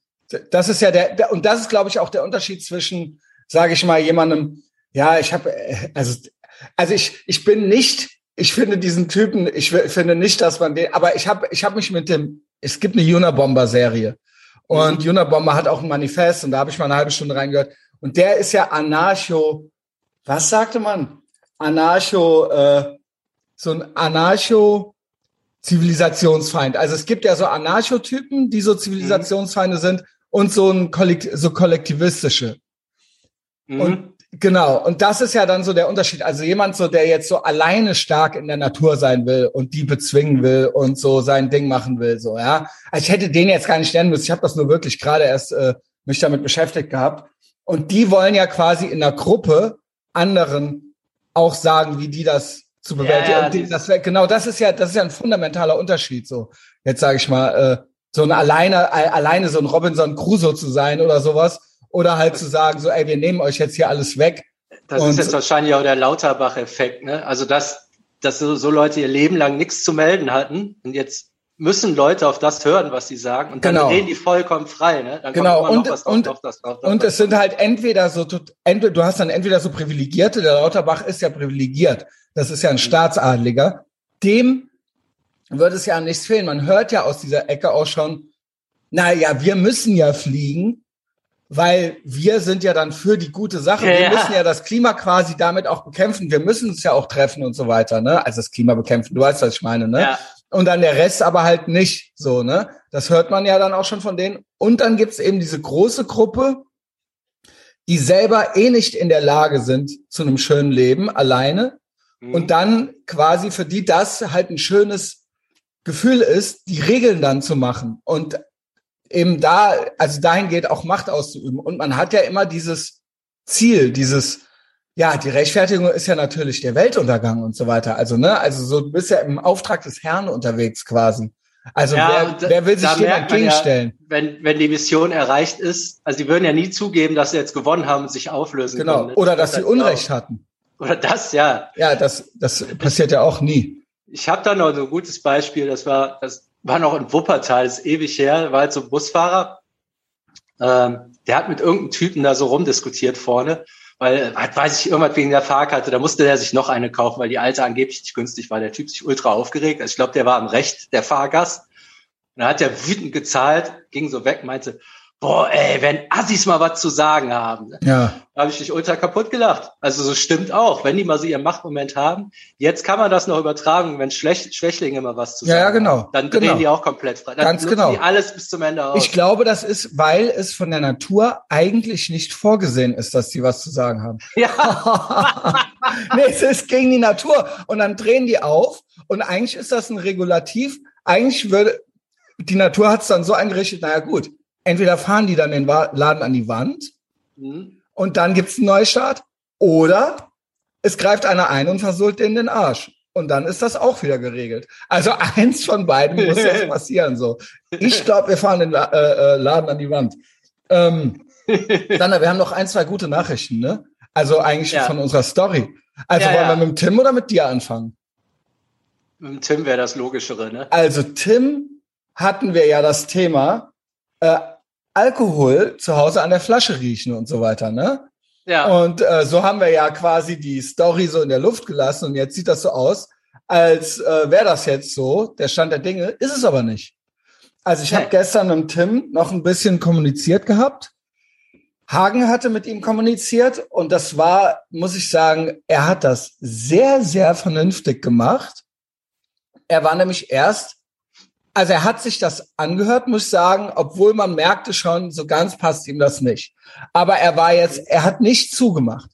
das 0.51 0.69
ist 0.69 0.83
ja 0.83 0.91
der, 0.91 1.15
der 1.15 1.33
und 1.33 1.45
das 1.45 1.61
ist, 1.61 1.69
glaube 1.69 1.89
ich, 1.89 1.99
auch 1.99 2.11
der 2.11 2.25
Unterschied 2.25 2.65
zwischen, 2.65 3.21
sage 3.49 3.75
ich 3.75 3.85
mal, 3.85 4.01
jemandem, 4.01 4.63
ja, 4.93 5.19
ich 5.19 5.33
habe, 5.33 5.55
äh, 5.55 5.91
also, 5.95 6.29
also 6.77 6.95
ich, 6.95 7.23
ich 7.27 7.45
bin 7.45 7.69
nicht, 7.69 8.11
ich 8.37 8.55
finde 8.55 8.79
diesen 8.79 9.09
Typen, 9.09 9.49
ich 9.53 9.71
finde 9.71 10.15
nicht, 10.15 10.41
dass 10.41 10.61
man 10.61 10.75
den, 10.75 10.93
aber 10.95 11.17
ich 11.17 11.29
habe, 11.29 11.47
ich 11.51 11.65
habe 11.65 11.77
mich 11.77 11.91
mit 11.91 12.09
dem, 12.09 12.43
es 12.61 12.81
gibt 12.81 12.97
eine 12.97 13.17
Unabomber-Serie 13.17 14.17
und 14.67 15.05
mhm. 15.05 15.11
Unabomber 15.11 15.55
hat 15.55 15.69
auch 15.69 15.83
ein 15.83 15.89
Manifest 15.89 16.45
und 16.45 16.53
da 16.53 16.59
habe 16.59 16.71
ich 16.71 16.79
mal 16.79 16.87
eine 16.87 16.97
halbe 16.97 17.11
Stunde 17.11 17.35
reingehört 17.35 17.73
und 18.01 18.17
der 18.17 18.37
ist 18.37 18.53
ja 18.53 18.71
Anarcho, 18.71 19.71
was 20.25 20.49
sagte 20.49 20.81
man? 20.81 21.19
Anarcho, 21.59 22.51
äh, 22.51 22.97
so 23.57 23.73
ein 23.73 23.97
Anarcho 23.97 24.95
Zivilisationsfeind. 25.63 26.77
Also 26.77 26.95
es 26.97 27.07
gibt 27.07 27.25
ja 27.25 27.37
so 27.37 27.47
Anarchotypen, 27.47 28.51
die 28.51 28.61
so 28.61 28.75
Zivilisationsfeinde 28.75 29.77
mhm. 29.77 29.81
sind 29.81 30.05
und 30.31 30.53
so 30.53 30.71
ein 30.71 30.91
Kollekt 30.91 31.29
so 31.33 31.51
kollektivistische. 31.51 32.57
Mhm. 33.67 33.81
Und 33.81 34.12
Genau, 34.41 34.83
und 34.83 35.03
das 35.03 35.21
ist 35.21 35.35
ja 35.35 35.45
dann 35.45 35.63
so 35.63 35.75
der 35.75 35.91
Unterschied. 35.91 36.23
Also 36.23 36.43
jemand 36.43 36.75
so, 36.75 36.89
der 36.89 37.07
jetzt 37.07 37.29
so 37.29 37.43
alleine 37.43 37.95
stark 37.95 38.35
in 38.35 38.49
der 38.49 38.57
Natur 38.57 38.97
sein 38.97 39.27
will 39.27 39.51
und 39.53 39.75
die 39.75 39.85
bezwingen 39.85 40.43
will 40.43 40.71
und 40.73 40.99
so 40.99 41.21
sein 41.21 41.51
Ding 41.51 41.69
machen 41.69 42.01
will, 42.01 42.19
so, 42.19 42.39
ja. 42.39 42.67
Also 42.91 43.05
ich 43.05 43.11
hätte 43.11 43.29
den 43.29 43.49
jetzt 43.49 43.67
gar 43.67 43.79
nicht 43.79 43.93
nennen 43.93 44.09
müssen. 44.09 44.23
Ich 44.23 44.31
habe 44.31 44.41
das 44.41 44.57
nur 44.57 44.71
wirklich 44.71 44.99
gerade 44.99 45.25
erst 45.25 45.53
äh, 45.53 45.75
mich 46.07 46.19
damit 46.19 46.43
beschäftigt 46.43 46.89
gehabt. 46.89 47.29
Und 47.65 47.91
die 47.91 48.11
wollen 48.11 48.35
ja 48.35 48.47
quasi 48.47 48.87
in 48.87 49.01
der 49.01 49.13
Gruppe 49.13 49.77
anderen 50.15 50.95
auch 51.35 51.55
sagen, 51.55 51.99
wie 51.99 52.09
die 52.09 52.25
das 52.25 52.63
zu 52.81 52.97
bewältigen. 52.97 53.33
Ja, 53.33 53.51
ja, 53.51 53.67
das, 53.69 54.03
genau, 54.03 54.27
das 54.27 54.47
ist 54.47 54.59
ja, 54.61 54.73
das 54.73 54.91
ist 54.91 54.97
ja 54.97 55.03
ein 55.03 55.11
fundamentaler 55.11 55.79
Unterschied. 55.79 56.27
So, 56.27 56.51
jetzt 56.85 57.01
sage 57.01 57.19
ich 57.19 57.29
mal, 57.29 57.49
äh, 57.51 57.87
so 58.15 58.23
ein 58.23 58.33
alleine, 58.33 58.93
alleine 58.93 59.51
so 59.51 59.59
ein 59.59 59.67
Robinson 59.67 60.17
Crusoe 60.17 60.55
zu 60.55 60.71
sein 60.71 61.03
oder 61.03 61.21
sowas 61.21 61.61
oder 61.93 62.19
halt 62.19 62.37
zu 62.37 62.47
sagen, 62.47 62.81
so, 62.81 62.89
ey, 62.89 63.07
wir 63.07 63.17
nehmen 63.17 63.41
euch 63.41 63.59
jetzt 63.59 63.77
hier 63.77 63.89
alles 63.89 64.19
weg. 64.19 64.45
Das 64.89 65.05
ist 65.05 65.19
jetzt 65.19 65.33
wahrscheinlich 65.33 65.75
auch 65.75 65.83
der 65.83 65.95
Lauterbach-Effekt, 65.95 67.05
ne? 67.05 67.25
Also, 67.25 67.45
dass, 67.45 67.89
dass 68.21 68.39
so, 68.39 68.57
so 68.57 68.71
Leute 68.71 69.01
ihr 69.01 69.09
Leben 69.09 69.37
lang 69.37 69.57
nichts 69.57 69.85
zu 69.85 69.93
melden 69.93 70.33
hatten 70.33 70.81
und 70.83 70.95
jetzt 70.95 71.29
müssen 71.57 71.95
Leute 71.95 72.27
auf 72.27 72.39
das 72.39 72.65
hören, 72.65 72.91
was 72.91 73.09
sie 73.09 73.17
sagen 73.17 73.53
und 73.53 73.65
dann 73.65 73.75
genau. 73.75 73.89
reden 73.89 74.09
die 74.09 74.15
vollkommen 74.15 74.67
frei, 74.67 75.03
ne? 75.03 75.21
Dann 75.23 75.33
genau. 75.33 75.71
und, 75.71 75.87
drauf, 75.87 76.05
und, 76.07 76.27
drauf, 76.27 76.41
das, 76.43 76.61
drauf, 76.61 76.83
und 76.83 77.05
es 77.05 77.19
sind 77.19 77.35
halt 77.35 77.59
entweder 77.59 78.11
so, 78.11 78.27
entweder, 78.65 78.93
du 78.93 79.05
hast 79.05 79.21
dann 79.21 79.31
entweder 79.31 79.61
so 79.61 79.71
Privilegierte, 79.71 80.43
der 80.43 80.55
Lauterbach 80.55 81.07
ist 81.07 81.21
ja 81.21 81.29
privilegiert, 81.29 82.07
das 82.35 82.51
ist 82.51 82.63
ja 82.63 82.71
ein 82.71 82.77
mhm. 82.77 82.81
Staatsadliger, 82.81 83.85
dem 84.23 84.71
wird 85.51 85.75
es 85.75 85.87
ja 85.87 85.97
an 85.97 86.05
nichts 86.05 86.27
fehlen. 86.27 86.47
Man 86.47 86.67
hört 86.67 86.93
ja 86.93 87.03
aus 87.03 87.21
dieser 87.21 87.49
Ecke 87.49 87.71
auch 87.71 87.87
schon, 87.87 88.31
na 88.91 89.13
ja, 89.13 89.41
wir 89.43 89.55
müssen 89.55 89.95
ja 89.95 90.13
fliegen, 90.13 90.82
weil 91.55 91.99
wir 92.03 92.41
sind 92.41 92.65
ja 92.65 92.73
dann 92.73 92.93
für 92.93 93.19
die 93.19 93.31
gute 93.31 93.59
Sache. 93.59 93.85
Ja, 93.85 93.99
wir 93.99 94.09
müssen 94.09 94.33
ja 94.33 94.43
das 94.43 94.65
Klima 94.65 94.95
quasi 94.95 95.37
damit 95.37 95.67
auch 95.67 95.85
bekämpfen. 95.85 96.31
Wir 96.31 96.41
müssen 96.41 96.71
es 96.71 96.83
ja 96.83 96.93
auch 96.93 97.09
treffen 97.09 97.45
und 97.45 97.53
so 97.53 97.69
weiter, 97.69 98.01
ne? 98.01 98.25
Also 98.25 98.37
das 98.37 98.51
Klima 98.51 98.75
bekämpfen, 98.75 99.15
du 99.15 99.21
weißt, 99.21 99.43
was 99.43 99.57
ich 99.57 99.63
meine, 99.63 99.87
ne? 99.87 100.01
Ja. 100.01 100.19
Und 100.51 100.65
dann 100.65 100.81
der 100.81 100.97
Rest 100.97 101.23
aber 101.23 101.43
halt 101.43 101.69
nicht 101.69 102.13
so, 102.15 102.43
ne? 102.43 102.71
Das 102.91 103.11
hört 103.11 103.31
man 103.31 103.45
ja 103.45 103.59
dann 103.59 103.75
auch 103.75 103.85
schon 103.85 104.01
von 104.01 104.17
denen. 104.17 104.47
Und 104.57 104.81
dann 104.81 104.97
gibt's 104.97 105.19
eben 105.19 105.41
diese 105.41 105.61
große 105.61 106.05
Gruppe, 106.07 106.63
die 107.87 107.99
selber 107.99 108.57
eh 108.57 108.71
nicht 108.71 108.95
in 108.95 109.11
der 109.11 109.21
Lage 109.21 109.61
sind 109.61 109.91
zu 110.09 110.23
einem 110.23 110.39
schönen 110.39 110.73
Leben 110.73 111.11
alleine. 111.11 111.79
Mhm. 112.21 112.35
Und 112.35 112.51
dann 112.51 112.95
quasi 113.07 113.51
für 113.51 113.67
die 113.67 113.85
das 113.85 114.33
halt 114.33 114.49
ein 114.49 114.59
schönes 114.59 115.27
Gefühl 115.85 116.23
ist, 116.23 116.63
die 116.67 116.81
Regeln 116.81 117.21
dann 117.21 117.43
zu 117.43 117.57
machen. 117.57 118.01
Und 118.05 118.41
eben 119.13 119.41
da, 119.41 119.75
also 119.99 120.21
dahin 120.21 120.49
geht, 120.49 120.71
auch 120.71 120.85
Macht 120.85 121.11
auszuüben. 121.11 121.59
Und 121.59 121.79
man 121.79 121.97
hat 121.97 122.13
ja 122.13 122.21
immer 122.21 122.47
dieses 122.47 123.01
Ziel, 123.45 123.93
dieses, 123.93 124.41
ja, 124.95 125.17
die 125.17 125.31
Rechtfertigung 125.31 125.89
ist 125.89 126.07
ja 126.07 126.15
natürlich 126.15 126.61
der 126.61 126.75
Weltuntergang 126.75 127.43
und 127.43 127.57
so 127.57 127.67
weiter. 127.67 127.97
Also, 127.97 128.17
ne, 128.17 128.39
also 128.39 128.65
so, 128.65 128.81
du 128.81 128.93
bist 128.93 129.11
ja 129.11 129.19
im 129.19 129.39
Auftrag 129.39 129.83
des 129.83 130.03
Herrn 130.03 130.29
unterwegs 130.29 130.85
quasi. 130.85 131.33
Also 131.75 131.97
ja, 131.97 132.37
wer, 132.41 132.51
wer 132.51 132.67
will 132.67 132.79
sich 132.79 132.91
dem 132.95 133.07
entgegenstellen? 133.07 133.93
Ja, 134.01 134.07
wenn, 134.09 134.43
wenn 134.43 134.59
die 134.59 134.69
Mission 134.69 135.13
erreicht 135.13 135.61
ist, 135.61 136.01
also 136.03 136.19
die 136.19 136.29
würden 136.29 136.45
ja 136.45 136.53
nie 136.53 136.71
zugeben, 136.71 137.15
dass 137.15 137.31
sie 137.31 137.37
jetzt 137.37 137.55
gewonnen 137.55 137.87
haben 137.87 138.05
und 138.05 138.11
sich 138.11 138.31
auflösen 138.31 138.79
genau. 138.79 138.95
können. 138.95 139.09
Genau. 139.11 139.21
Oder 139.21 139.37
dass 139.37 139.55
sie 139.55 139.63
Unrecht 139.63 140.11
auch. 140.11 140.17
hatten. 140.17 140.45
Oder 140.81 140.97
das, 140.97 141.33
ja. 141.33 141.71
Ja, 141.77 141.95
das, 141.95 142.33
das 142.35 142.65
passiert 142.79 143.13
ja 143.13 143.21
auch 143.21 143.41
nie. 143.41 143.85
Ich 144.09 144.29
habe 144.29 144.43
da 144.43 144.55
noch 144.57 144.75
so 144.75 144.83
ein 144.83 144.91
gutes 144.91 145.23
Beispiel, 145.23 145.69
das 145.69 145.87
war, 145.87 146.19
das 146.21 146.51
war 146.63 146.79
noch 146.79 146.95
in 146.95 147.13
Wuppertal, 147.13 147.67
ist 147.67 147.85
ewig 147.85 148.19
her, 148.19 148.53
war 148.53 148.61
halt 148.61 148.73
so 148.73 148.83
ein 148.83 148.91
Busfahrer. 148.91 149.61
Ähm, 150.61 151.17
der 151.27 151.37
hat 151.37 151.49
mit 151.49 151.61
irgendeinem 151.61 151.91
Typen 151.91 152.23
da 152.23 152.35
so 152.35 152.47
rumdiskutiert 152.47 153.19
vorne, 153.19 153.65
weil, 153.99 154.35
weiß 154.35 154.81
ich, 154.81 154.91
irgendwas 154.91 155.17
wegen 155.17 155.31
der 155.31 155.43
Fahrkarte, 155.43 155.91
da 155.91 155.99
musste 155.99 156.25
der 156.25 156.39
sich 156.39 156.53
noch 156.53 156.69
eine 156.69 156.91
kaufen, 156.91 157.21
weil 157.21 157.29
die 157.29 157.39
alte 157.39 157.65
angeblich 157.65 158.01
nicht 158.01 158.15
günstig 158.15 158.51
war. 158.51 158.61
Der 158.61 158.73
Typ 158.73 158.91
sich 158.91 159.05
ultra 159.05 159.33
aufgeregt. 159.33 159.81
Also 159.81 159.93
ich 159.93 159.97
glaube, 159.97 160.13
der 160.13 160.27
war 160.27 160.41
im 160.41 160.47
Recht, 160.47 160.93
der 160.93 161.03
Fahrgast. 161.03 161.69
dann 162.37 162.49
hat 162.49 162.61
er 162.61 162.87
wütend 162.87 163.13
gezahlt, 163.13 163.73
ging 163.91 164.09
so 164.09 164.25
weg, 164.25 164.45
meinte, 164.45 164.81
boah, 165.23 165.49
ey, 165.53 165.81
wenn 165.81 166.01
Assis 166.11 166.47
mal 166.47 166.59
was 166.59 166.81
zu 166.81 166.89
sagen 166.89 167.33
haben. 167.33 167.71
Ja. 167.85 168.13
Da 168.35 168.41
habe 168.43 168.51
ich 168.51 168.59
dich 168.59 168.73
ultra 168.73 168.97
kaputt 168.97 169.31
gelacht. 169.31 169.71
Also 169.81 170.03
so 170.03 170.17
stimmt 170.17 170.51
auch, 170.51 170.85
wenn 170.85 170.97
die 170.97 171.05
mal 171.05 171.17
so 171.17 171.27
ihren 171.27 171.45
Machtmoment 171.45 171.95
haben. 171.95 172.33
Jetzt 172.59 172.83
kann 172.83 172.99
man 172.99 173.09
das 173.09 173.29
noch 173.29 173.39
übertragen, 173.39 174.01
wenn 174.01 174.11
Schlecht 174.11 174.53
Schwächlinge 174.53 175.01
mal 175.01 175.17
was 175.17 175.39
zu 175.39 175.47
Ja, 175.47 175.53
sagen 175.53 175.63
ja, 175.63 175.71
genau. 175.71 175.91
haben. 175.99 176.09
Dann 176.13 176.31
drehen 176.31 176.41
Genau. 176.41 176.59
die 176.59 176.67
auch 176.67 176.83
komplett 176.83 177.21
frei. 177.21 177.37
Dann 177.37 177.45
Ganz 177.45 177.67
genau. 177.69 177.93
die 177.93 177.99
alles 178.01 178.35
bis 178.35 178.49
zum 178.49 178.63
Ende 178.63 178.85
aus. 178.85 179.05
Ich 179.05 179.13
glaube, 179.13 179.45
das 179.45 179.63
ist, 179.63 179.97
weil 179.97 180.29
es 180.29 180.55
von 180.55 180.73
der 180.73 180.81
Natur 180.81 181.43
eigentlich 181.49 182.11
nicht 182.11 182.33
vorgesehen 182.33 182.93
ist, 182.93 183.15
dass 183.15 183.29
die 183.29 183.45
was 183.45 183.63
zu 183.63 183.71
sagen 183.71 184.03
haben. 184.03 184.19
ja, 184.37 185.65
nee, 186.17 186.23
es 186.27 186.43
ist 186.43 186.67
gegen 186.67 186.91
die 186.91 186.99
Natur. 186.99 187.49
Und 187.69 187.79
dann 187.79 187.97
drehen 187.97 188.27
die 188.27 188.43
auf. 188.43 188.81
Und 189.07 189.23
eigentlich 189.23 189.55
ist 189.55 189.71
das 189.71 189.89
ein 189.89 189.99
Regulativ. 189.99 190.79
Eigentlich 191.05 191.53
würde, 191.53 191.81
die 192.39 192.57
Natur 192.57 192.89
hat 192.91 193.03
es 193.03 193.07
dann 193.07 193.23
so 193.23 193.35
eingerichtet, 193.35 193.83
naja 193.83 194.01
gut, 194.01 194.31
entweder 194.65 194.97
fahren 194.99 195.27
die 195.27 195.37
dann 195.37 195.51
den 195.51 195.67
Laden 195.67 196.23
an 196.23 196.33
die 196.33 196.49
Wand 196.49 196.85
Hm. 197.37 197.81
und 197.95 198.17
dann 198.19 198.35
gibt's 198.35 198.59
einen 198.59 198.67
Neustart 198.67 199.23
oder 199.59 200.29
es 200.83 200.99
greift 200.99 201.25
einer 201.27 201.49
ein 201.51 201.69
und 201.69 201.79
versohlt 201.79 202.19
denen 202.19 202.35
den 202.35 202.49
Arsch. 202.49 202.91
Und 203.15 203.29
dann 203.29 203.47
ist 203.47 203.61
das 203.63 203.77
auch 203.77 204.03
wieder 204.03 204.19
geregelt. 204.19 204.67
Also 204.89 205.13
eins 205.37 205.65
von 205.65 205.87
beiden 205.87 206.17
muss 206.27 206.37
jetzt 206.39 206.69
passieren. 206.69 207.17
So, 207.17 207.39
ich 207.71 208.05
glaube, 208.05 208.29
wir 208.29 208.37
fahren 208.37 208.61
den 208.61 208.71
La 208.71 208.85
äh, 208.93 209.35
äh, 209.35 209.37
Laden 209.37 209.69
an 209.71 209.79
die 209.79 209.91
Wand. 209.91 210.15
Ähm, 210.71 211.25
Sander, 211.99 212.21
wir 212.21 212.29
haben 212.31 212.39
noch 212.39 212.53
ein, 212.53 212.67
zwei 212.69 212.85
gute 212.85 213.09
Nachrichten, 213.09 213.59
ne? 213.61 213.85
Also 214.15 214.39
eigentlich 214.41 214.73
Ja. 214.73 214.85
von 214.85 214.99
unserer 214.99 215.23
Story. 215.23 215.69
Also 216.09 216.27
Ja, 216.27 216.35
wollen 216.35 216.43
ja. 216.45 216.49
wir 216.51 216.57
mit 216.67 216.69
dem 216.69 216.77
Tim 216.77 216.99
oder 216.99 217.13
mit 217.13 217.31
dir 217.31 217.47
anfangen? 217.47 217.97
Mit 219.19 219.33
dem 219.33 219.41
Tim 219.41 219.65
wäre 219.67 219.77
das 219.79 219.95
Logischere, 219.97 220.53
ne? 220.53 220.71
Also 220.73 221.03
Tim 221.03 221.81
hatten 222.15 222.55
wir 222.55 222.67
ja 222.67 222.83
das 222.83 223.07
Thema 223.07 223.73
äh, 224.21 224.39
Alkohol 224.95 225.77
zu 225.79 225.97
Hause 225.97 226.23
an 226.23 226.31
der 226.31 226.41
Flasche 226.41 226.81
riechen 226.81 227.15
und 227.15 227.29
so 227.29 227.41
weiter, 227.41 227.71
ne? 227.71 228.09
Ja. 228.45 228.67
Und 228.83 229.01
äh, 229.01 229.25
so 229.25 229.43
haben 229.43 229.61
wir 229.61 229.69
ja 229.71 229.91
quasi 229.91 230.39
die 230.39 230.61
Story 230.61 231.07
so 231.07 231.23
in 231.23 231.29
der 231.29 231.39
Luft 231.39 231.67
gelassen 231.67 232.07
und 232.07 232.15
jetzt 232.15 232.35
sieht 232.35 232.49
das 232.49 232.63
so 232.63 232.71
aus, 232.71 233.09
als 233.47 234.01
äh, 234.01 234.31
wäre 234.31 234.45
das 234.45 234.67
jetzt 234.67 234.95
so, 234.95 235.35
der 235.39 235.49
Stand 235.49 235.73
der 235.73 235.79
Dinge, 235.79 236.07
ist 236.19 236.37
es 236.37 236.45
aber 236.45 236.63
nicht. 236.63 236.95
Also 237.65 237.85
ich 237.85 237.95
habe 237.95 238.05
Nee. 238.05 238.11
gestern 238.11 238.49
mit 238.49 238.69
Tim 238.69 239.09
noch 239.13 239.31
ein 239.31 239.43
bisschen 239.43 239.79
kommuniziert 239.79 240.47
gehabt. 240.47 240.91
Hagen 241.89 242.29
hatte 242.29 242.49
mit 242.49 242.67
ihm 242.67 242.81
kommuniziert 242.81 243.65
und 243.71 243.93
das 243.93 244.17
war, 244.17 244.63
muss 244.71 244.97
ich 244.97 245.11
sagen, 245.11 245.59
er 245.67 245.87
hat 245.87 246.05
das 246.05 246.37
sehr, 246.41 247.03
sehr 247.03 247.35
vernünftig 247.35 248.03
gemacht. 248.03 248.65
Er 249.69 249.85
war 249.85 249.95
nämlich 249.95 250.31
erst, 250.31 250.77
also 251.55 251.73
er 251.73 251.85
hat 251.85 252.01
sich 252.03 252.19
das 252.19 252.53
angehört, 252.57 253.09
muss 253.09 253.25
ich 253.25 253.31
sagen, 253.31 253.71
obwohl 253.75 254.15
man 254.15 254.35
merkte 254.35 254.73
schon, 254.73 255.11
so 255.11 255.27
ganz 255.27 255.59
passt 255.59 255.87
ihm 255.87 255.99
das 255.99 256.21
nicht. 256.21 256.55
Aber 256.93 257.17
er 257.17 257.37
war 257.37 257.53
jetzt, 257.53 257.87
er 257.89 258.05
hat 258.05 258.21
nicht 258.21 258.55
zugemacht. 258.55 259.11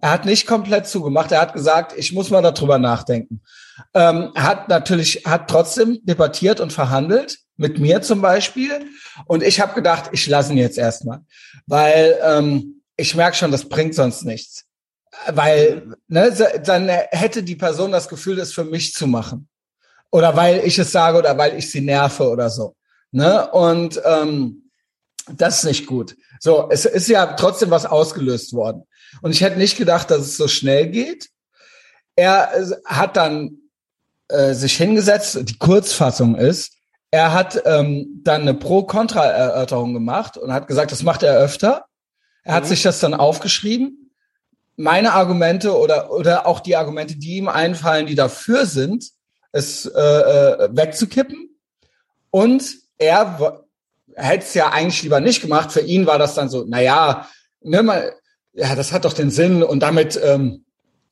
Er 0.00 0.10
hat 0.10 0.24
nicht 0.24 0.46
komplett 0.46 0.86
zugemacht. 0.88 1.30
Er 1.30 1.40
hat 1.40 1.52
gesagt, 1.52 1.96
ich 1.96 2.12
muss 2.12 2.30
mal 2.30 2.42
darüber 2.42 2.78
nachdenken. 2.78 3.40
Ähm, 3.94 4.32
hat 4.34 4.68
natürlich, 4.68 5.24
hat 5.26 5.48
trotzdem 5.48 6.00
debattiert 6.02 6.60
und 6.60 6.72
verhandelt, 6.72 7.38
mit 7.56 7.78
mir 7.78 8.02
zum 8.02 8.20
Beispiel. 8.20 8.86
Und 9.26 9.42
ich 9.42 9.60
habe 9.60 9.74
gedacht, 9.74 10.10
ich 10.12 10.26
lasse 10.26 10.52
ihn 10.52 10.58
jetzt 10.58 10.78
erstmal. 10.78 11.20
Weil 11.66 12.18
ähm, 12.24 12.82
ich 12.96 13.14
merke 13.14 13.36
schon, 13.36 13.52
das 13.52 13.68
bringt 13.68 13.94
sonst 13.94 14.24
nichts. 14.24 14.64
Weil 15.28 15.94
ne, 16.08 16.32
dann 16.64 16.88
hätte 16.88 17.42
die 17.42 17.56
Person 17.56 17.92
das 17.92 18.08
Gefühl, 18.08 18.36
das 18.36 18.52
für 18.52 18.64
mich 18.64 18.94
zu 18.94 19.06
machen. 19.06 19.48
Oder 20.12 20.36
weil 20.36 20.60
ich 20.64 20.78
es 20.78 20.92
sage 20.92 21.18
oder 21.18 21.36
weil 21.38 21.56
ich 21.58 21.70
sie 21.70 21.80
nerve 21.80 22.28
oder 22.28 22.50
so. 22.50 22.76
Ne? 23.10 23.50
Und 23.50 24.00
ähm, 24.04 24.70
das 25.28 25.58
ist 25.58 25.64
nicht 25.64 25.86
gut. 25.86 26.16
So, 26.38 26.68
es 26.70 26.84
ist 26.84 27.08
ja 27.08 27.34
trotzdem 27.34 27.70
was 27.70 27.86
ausgelöst 27.86 28.52
worden. 28.52 28.84
Und 29.22 29.30
ich 29.32 29.40
hätte 29.40 29.58
nicht 29.58 29.78
gedacht, 29.78 30.10
dass 30.10 30.20
es 30.20 30.36
so 30.36 30.48
schnell 30.48 30.88
geht. 30.88 31.30
Er 32.14 32.52
äh, 32.54 32.66
hat 32.84 33.16
dann 33.16 33.58
äh, 34.28 34.52
sich 34.52 34.76
hingesetzt. 34.76 35.38
Die 35.42 35.58
Kurzfassung 35.58 36.36
ist, 36.36 36.74
er 37.10 37.32
hat 37.32 37.62
ähm, 37.64 38.20
dann 38.22 38.42
eine 38.42 38.54
Pro-Kontra-Erörterung 38.54 39.94
gemacht 39.94 40.36
und 40.36 40.52
hat 40.52 40.66
gesagt, 40.66 40.92
das 40.92 41.02
macht 41.02 41.22
er 41.22 41.36
öfter. 41.38 41.86
Er 42.44 42.54
hat 42.54 42.64
Mhm. 42.64 42.68
sich 42.68 42.82
das 42.82 43.00
dann 43.00 43.14
aufgeschrieben. 43.14 44.10
Meine 44.76 45.12
Argumente 45.12 45.76
oder, 45.76 46.10
oder 46.10 46.46
auch 46.46 46.60
die 46.60 46.76
Argumente, 46.76 47.16
die 47.16 47.36
ihm 47.36 47.48
einfallen, 47.48 48.06
die 48.06 48.14
dafür 48.14 48.66
sind, 48.66 49.10
es 49.52 49.86
äh, 49.86 50.00
äh, 50.00 50.68
wegzukippen. 50.72 51.50
Und 52.30 52.76
er 52.98 53.62
hätte 54.16 54.44
es 54.44 54.54
ja 54.54 54.70
eigentlich 54.70 55.02
lieber 55.02 55.20
nicht 55.20 55.42
gemacht. 55.42 55.72
Für 55.72 55.80
ihn 55.80 56.06
war 56.06 56.18
das 56.18 56.34
dann 56.34 56.48
so, 56.48 56.64
na 56.66 56.80
ja, 56.80 57.28
ne, 57.60 57.82
mal, 57.82 58.14
ja, 58.54 58.74
das 58.74 58.92
hat 58.92 59.04
doch 59.04 59.12
den 59.12 59.30
Sinn 59.30 59.62
und 59.62 59.80
damit 59.80 60.20
ähm, 60.22 60.64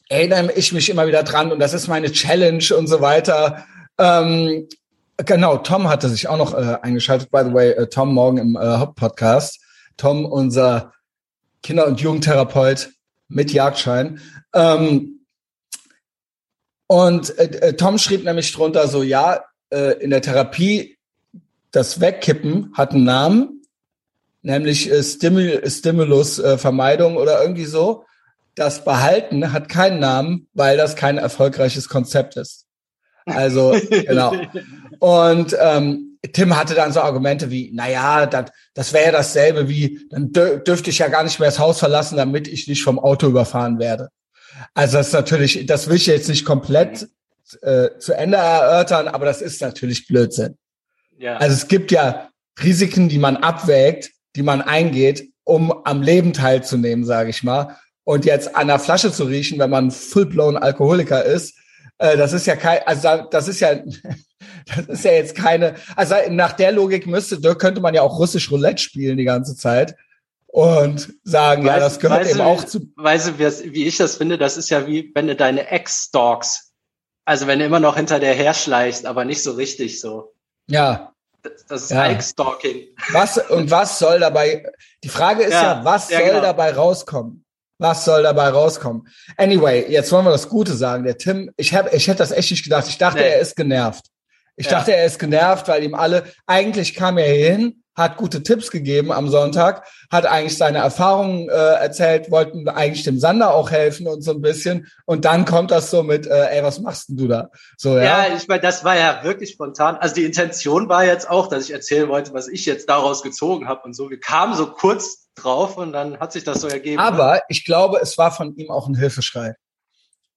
erinnere 0.09 0.53
ich 0.53 0.73
mich 0.73 0.91
immer 0.91 1.07
wieder 1.07 1.23
dran 1.23 1.53
und 1.53 1.61
das 1.61 1.73
ist 1.73 1.89
meine 1.89 2.11
Challenge 2.11 2.65
und 2.77 2.87
so 2.87 3.01
weiter. 3.01 3.65
Ähm, 3.99 4.69
genau, 5.17 5.59
Tom 5.59 5.89
hatte 5.89 6.09
sich 6.09 6.29
auch 6.29 6.37
noch 6.37 6.55
äh, 6.55 6.79
eingeschaltet. 6.83 7.31
By 7.31 7.43
the 7.45 7.55
way, 7.55 7.71
äh, 7.71 7.87
Tom 7.87 8.13
morgen 8.15 8.39
im 8.39 8.57
äh, 8.57 8.61
Hauptpodcast. 8.61 9.61
Tom, 9.97 10.25
unser 10.25 10.93
Kinder- 11.63 11.87
und 11.87 12.01
Jugendtherapeut 12.01 12.91
mit 13.29 13.53
Jagdschein. 13.53 14.21
Ähm, 14.55 15.20
und 16.91 17.39
äh, 17.39 17.45
äh, 17.45 17.73
Tom 17.75 17.99
schrieb 17.99 18.25
nämlich 18.25 18.53
drunter 18.53 18.89
so, 18.89 19.05
ja, 19.05 19.45
äh, 19.73 19.93
in 20.03 20.11
der 20.11 20.23
Therapie 20.23 20.99
das 21.71 22.01
Wegkippen 22.01 22.73
hat 22.75 22.91
einen 22.91 23.05
Namen, 23.05 23.63
nämlich 24.43 24.91
äh, 24.91 25.01
Stimul 25.01 25.63
Stimulus 25.71 26.41
äh, 26.41 26.59
Vermeidung 26.59 27.17
oder 27.17 27.41
irgendwie 27.41 27.67
so. 27.67 28.07
Das 28.57 28.85
Behalten 28.85 29.53
hat 29.53 29.69
keinen 29.69 30.01
Namen, 30.01 30.49
weil 30.53 30.77
das 30.77 30.97
kein 30.97 31.17
erfolgreiches 31.17 31.89
Konzept 31.89 32.35
ist. 32.35 32.67
Also 33.25 33.71
genau. 33.91 34.35
Und 34.99 35.57
ähm, 35.61 36.19
Tim 36.33 36.57
hatte 36.57 36.75
dann 36.75 36.93
so 36.93 37.03
Argumente 37.03 37.53
wie, 37.53 37.71
na 37.73 37.89
ja, 37.89 38.27
das, 38.27 38.51
das 38.75 38.93
wäre 38.93 39.07
ja 39.07 39.13
dasselbe 39.13 39.69
wie, 39.69 40.09
dann 40.11 40.33
dür 40.33 40.57
dürfte 40.59 40.91
ich 40.91 40.99
ja 40.99 41.07
gar 41.07 41.23
nicht 41.23 41.39
mehr 41.39 41.51
das 41.51 41.61
Haus 41.61 41.79
verlassen, 41.79 42.17
damit 42.17 42.49
ich 42.49 42.67
nicht 42.67 42.83
vom 42.83 42.99
Auto 42.99 43.29
überfahren 43.29 43.79
werde. 43.79 44.09
Also 44.75 44.99
das 44.99 45.09
ist 45.09 45.13
natürlich, 45.13 45.67
das 45.67 45.89
will 45.89 45.97
ich 45.97 46.07
jetzt 46.07 46.29
nicht 46.29 46.45
komplett 46.45 47.09
äh, 47.63 47.89
zu 47.99 48.13
Ende 48.13 48.37
erörtern, 48.37 49.09
aber 49.09 49.25
das 49.27 49.43
ist 49.43 49.61
natürlich 49.61 50.07
Blödsinn. 50.07 50.57
ja. 51.19 51.37
Also 51.37 51.55
es 51.55 51.69
gibt 51.69 51.91
ja 51.93 52.29
Risiken, 52.63 53.09
die 53.09 53.19
man 53.19 53.37
abwägt, 53.37 54.11
die 54.37 54.43
man 54.43 54.63
eingeht, 54.63 55.29
um 55.45 55.73
am 55.85 56.03
Leben 56.03 56.33
teilzunehmen, 56.33 57.05
sage 57.05 57.31
ich 57.31 57.43
mal. 57.43 57.77
Und 58.05 58.25
jetzt 58.25 58.55
an 58.57 58.69
der 58.69 58.79
Flasche 58.79 59.13
zu 59.13 59.25
riechen, 59.25 59.59
wenn 59.59 59.71
man 59.71 59.91
full-blown 59.91 60.57
Alkoholiker 60.57 61.25
ist, 61.25 61.55
äh, 61.99 62.17
das 62.17 62.33
ist 62.33 62.47
ja 62.47 62.57
kein, 62.57 62.81
also 62.87 63.03
da- 63.03 63.27
das 63.31 63.49
ist 63.49 63.61
ja, 63.61 63.75
das 64.77 64.87
ist 64.89 65.05
ja 65.05 65.13
jetzt 65.13 65.35
keine, 65.35 65.75
also 65.97 66.15
nach 66.31 66.53
der 66.53 66.73
Logik 66.73 67.07
müsste, 67.07 67.41
da 67.41 67.55
könnte 67.55 67.81
man 67.81 67.95
ja 67.95 68.03
auch 68.03 68.19
russisch 68.19 68.51
Roulette 68.51 68.83
spielen 68.83 69.17
die 69.17 69.25
ganze 69.25 69.57
Zeit 69.57 69.97
und 70.53 71.13
sagen, 71.25 71.65
ja, 71.65 71.77
Weißt- 71.77 71.81
das 71.81 71.99
gehört 72.01 72.21
weißt 72.21 72.31
eben 72.33 72.41
auch 72.41 72.65
zu, 72.65 72.81
Weißt 72.97 73.29
du, 73.29 73.39
wie, 73.39 73.87
ich 73.87 73.97
das 73.97 74.17
finde? 74.17 74.37
Das 74.39 74.57
ist 74.57 74.69
ja 74.71 74.87
wie, 74.87 75.11
wenn 75.15 75.27
du 75.29 75.37
deine 75.37 75.69
Ex 75.69 76.05
stalkst. 76.09 76.73
Also 77.25 77.47
wenn 77.47 77.59
du 77.61 77.65
immer 77.65 77.81
noch 77.81 77.97
hinter 77.97 78.19
der 78.19 78.35
herschleichst, 78.35 79.07
aber 79.07 79.25
nicht 79.25 79.43
so 79.43 79.53
richtig 79.53 80.01
so. 80.01 80.33
ja, 80.69 81.13
Das, 81.43 81.65
das 81.69 81.83
ist 81.85 81.91
Ja. 81.93 82.07
Ex-Stalking. 82.11 82.89
Was 83.13 83.39
und 83.39 83.71
was 83.71 83.99
soll 83.99 84.19
dabei? 84.21 84.65
Die 85.05 85.09
Frage 85.09 85.45
ist 85.45 85.53
ja, 85.53 85.63
Ja, 85.79 85.85
was 85.85 86.11
ja, 86.11 86.19
soll 86.19 86.29
genau. 86.31 86.41
dabei 86.43 86.73
rauskommen? 86.73 87.45
Was 87.79 88.05
soll 88.05 88.25
dabei 88.25 88.49
rauskommen? 88.51 89.09
Anyway, 89.39 89.87
jetzt 89.89 90.13
wollen 90.13 90.27
wir 90.27 90.33
das 90.33 90.49
Gute 90.51 90.75
sagen. 90.75 91.05
Der 91.05 91.17
Tim, 91.17 91.51
ich 91.57 91.73
habe, 91.75 91.89
ich 91.97 92.09
hätte 92.09 92.19
das 92.19 92.31
echt 92.33 92.51
nicht 92.51 92.65
gedacht. 92.65 92.87
Ich 92.89 92.99
dachte, 92.99 93.21
Nee. 93.21 93.29
er 93.29 93.39
ist 93.41 93.57
genervt. 93.57 94.05
Ich 94.57 94.67
Ja. 94.67 94.73
dachte, 94.73 94.95
er 94.95 95.07
ist 95.07 95.19
genervt, 95.19 95.67
weil 95.69 95.83
ihm 95.85 95.95
alle 95.95 96.25
eigentlich 96.47 96.95
kam 96.95 97.17
er 97.17 97.33
hier 97.33 97.53
hin, 97.53 97.83
hat 98.01 98.17
gute 98.17 98.43
Tipps 98.43 98.71
gegeben 98.71 99.13
am 99.13 99.29
Sonntag, 99.29 99.87
hat 100.11 100.27
eigentlich 100.27 100.59
seine 100.59 100.79
Erfahrungen 100.79 101.49
äh, 101.49 101.53
erzählt, 101.53 102.31
wollten 102.31 102.69
eigentlich 102.69 103.05
dem 103.05 103.19
Sander 103.21 103.55
auch 103.55 103.71
helfen 103.71 104.09
und 104.09 104.23
so 104.23 104.33
ein 104.33 104.41
bisschen. 104.41 104.89
Und 105.07 105.25
dann 105.25 105.45
kommt 105.45 105.71
das 105.71 105.91
so 105.91 106.03
mit, 106.03 106.27
äh, 106.27 106.57
ey, 106.57 106.63
was 106.65 106.81
machst 106.81 107.09
denn 107.11 107.17
du 107.17 107.29
da? 107.29 107.51
So 107.77 107.97
ja. 107.97 108.03
Ja, 108.29 108.35
ich 108.37 108.49
meine, 108.49 108.61
das 108.63 108.83
war 108.83 108.97
ja 108.97 109.23
wirklich 109.23 109.51
spontan. 109.51 109.97
Also 109.97 110.17
die 110.17 110.25
Intention 110.25 110.89
war 110.89 111.05
jetzt 111.05 111.31
auch, 111.31 111.47
dass 111.47 111.65
ich 111.65 111.73
erzählen 111.73 112.09
wollte, 112.09 112.35
was 112.35 112.49
ich 112.49 112.67
jetzt 112.67 112.89
daraus 112.89 113.23
gezogen 113.23 113.69
habe 113.69 113.83
und 113.85 113.95
so. 113.95 114.11
Wir 114.11 114.19
kamen 114.21 114.55
so 114.55 114.67
kurz 114.73 115.29
drauf 115.37 115.77
und 115.77 115.93
dann 115.93 116.19
hat 116.19 116.33
sich 116.33 116.45
das 116.45 116.61
so 116.61 116.69
ergeben. 116.69 116.97
ne? 116.97 117.03
Aber 117.03 117.43
ich 117.49 117.65
glaube, 117.65 117.99
es 118.03 118.19
war 118.19 118.33
von 118.33 118.57
ihm 118.57 118.71
auch 118.71 118.89
ein 118.89 118.97
Hilfeschrei. 118.97 119.55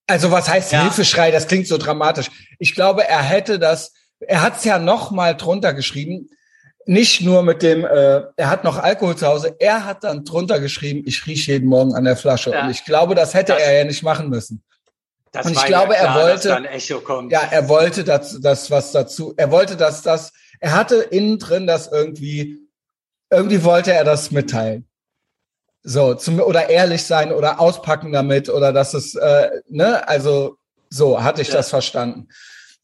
Also 0.06 0.30
was 0.30 0.48
heißt 0.48 0.72
Ja. 0.72 0.82
Hilfeschrei? 0.82 1.30
Das 1.30 1.46
klingt 1.48 1.66
so 1.66 1.78
dramatisch. 1.78 2.30
Ich 2.58 2.74
glaube, 2.74 3.08
er 3.08 3.22
hätte 3.22 3.58
das, 3.58 3.92
er 4.20 4.42
hat 4.42 4.58
es 4.58 4.64
ja 4.64 4.78
noch 4.78 5.10
mal 5.10 5.34
drunter 5.34 5.72
geschrieben, 5.74 6.28
nicht 6.86 7.20
nur 7.22 7.42
mit 7.42 7.62
dem, 7.62 7.84
äh, 7.84 8.22
er 8.36 8.50
hat 8.50 8.64
noch 8.64 8.78
Alkohol 8.78 9.16
zu 9.16 9.26
Hause, 9.26 9.56
er 9.58 9.84
hat 9.84 10.04
dann 10.04 10.24
drunter 10.24 10.60
geschrieben, 10.60 11.02
ich 11.06 11.26
rieche 11.26 11.52
jeden 11.52 11.68
Morgen 11.68 11.94
an 11.94 12.04
der 12.04 12.16
Flasche. 12.16 12.50
Ja. 12.50 12.64
Und 12.64 12.70
ich 12.70 12.84
glaube, 12.84 13.14
das 13.14 13.34
hätte 13.34 13.52
Das- 13.52 13.62
er 13.62 13.78
ja 13.78 13.84
nicht 13.84 14.02
machen 14.02 14.28
müssen. 14.28 14.62
das 15.32 15.46
und 15.46 15.52
ich 15.52 15.64
glaube, 15.64 15.94
ja 15.94 16.00
er 16.00 16.12
klar, 16.12 16.22
wollte- 16.28 16.68
Echo 16.68 17.00
kommt. 17.00 17.32
Ja, 17.32 17.40
er 17.50 17.68
wollte 17.68 18.04
das, 18.04 18.38
das 18.40 18.70
was 18.70 18.92
dazu, 18.92 19.34
er 19.36 19.50
wollte, 19.50 19.76
dass 19.76 20.02
das, 20.02 20.32
er 20.60 20.72
hatte 20.74 20.96
innen 20.96 21.38
drin 21.38 21.66
das 21.66 21.88
irgendwie, 21.90 22.60
irgendwie 23.30 23.64
wollte 23.64 23.92
er 23.92 24.04
das 24.04 24.30
mitteilen. 24.30 24.86
So, 25.82 26.14
zum, 26.14 26.40
oder 26.40 26.70
ehrlich 26.70 27.04
sein 27.04 27.32
oder 27.32 27.60
auspacken 27.60 28.12
damit 28.12 28.48
oder 28.48 28.72
dass 28.72 28.94
es, 28.94 29.14
äh, 29.16 29.50
ne, 29.68 30.06
also 30.08 30.56
so 30.88 31.22
hatte 31.22 31.42
ich 31.42 31.48
ja. 31.48 31.54
das 31.54 31.68
verstanden. 31.68 32.28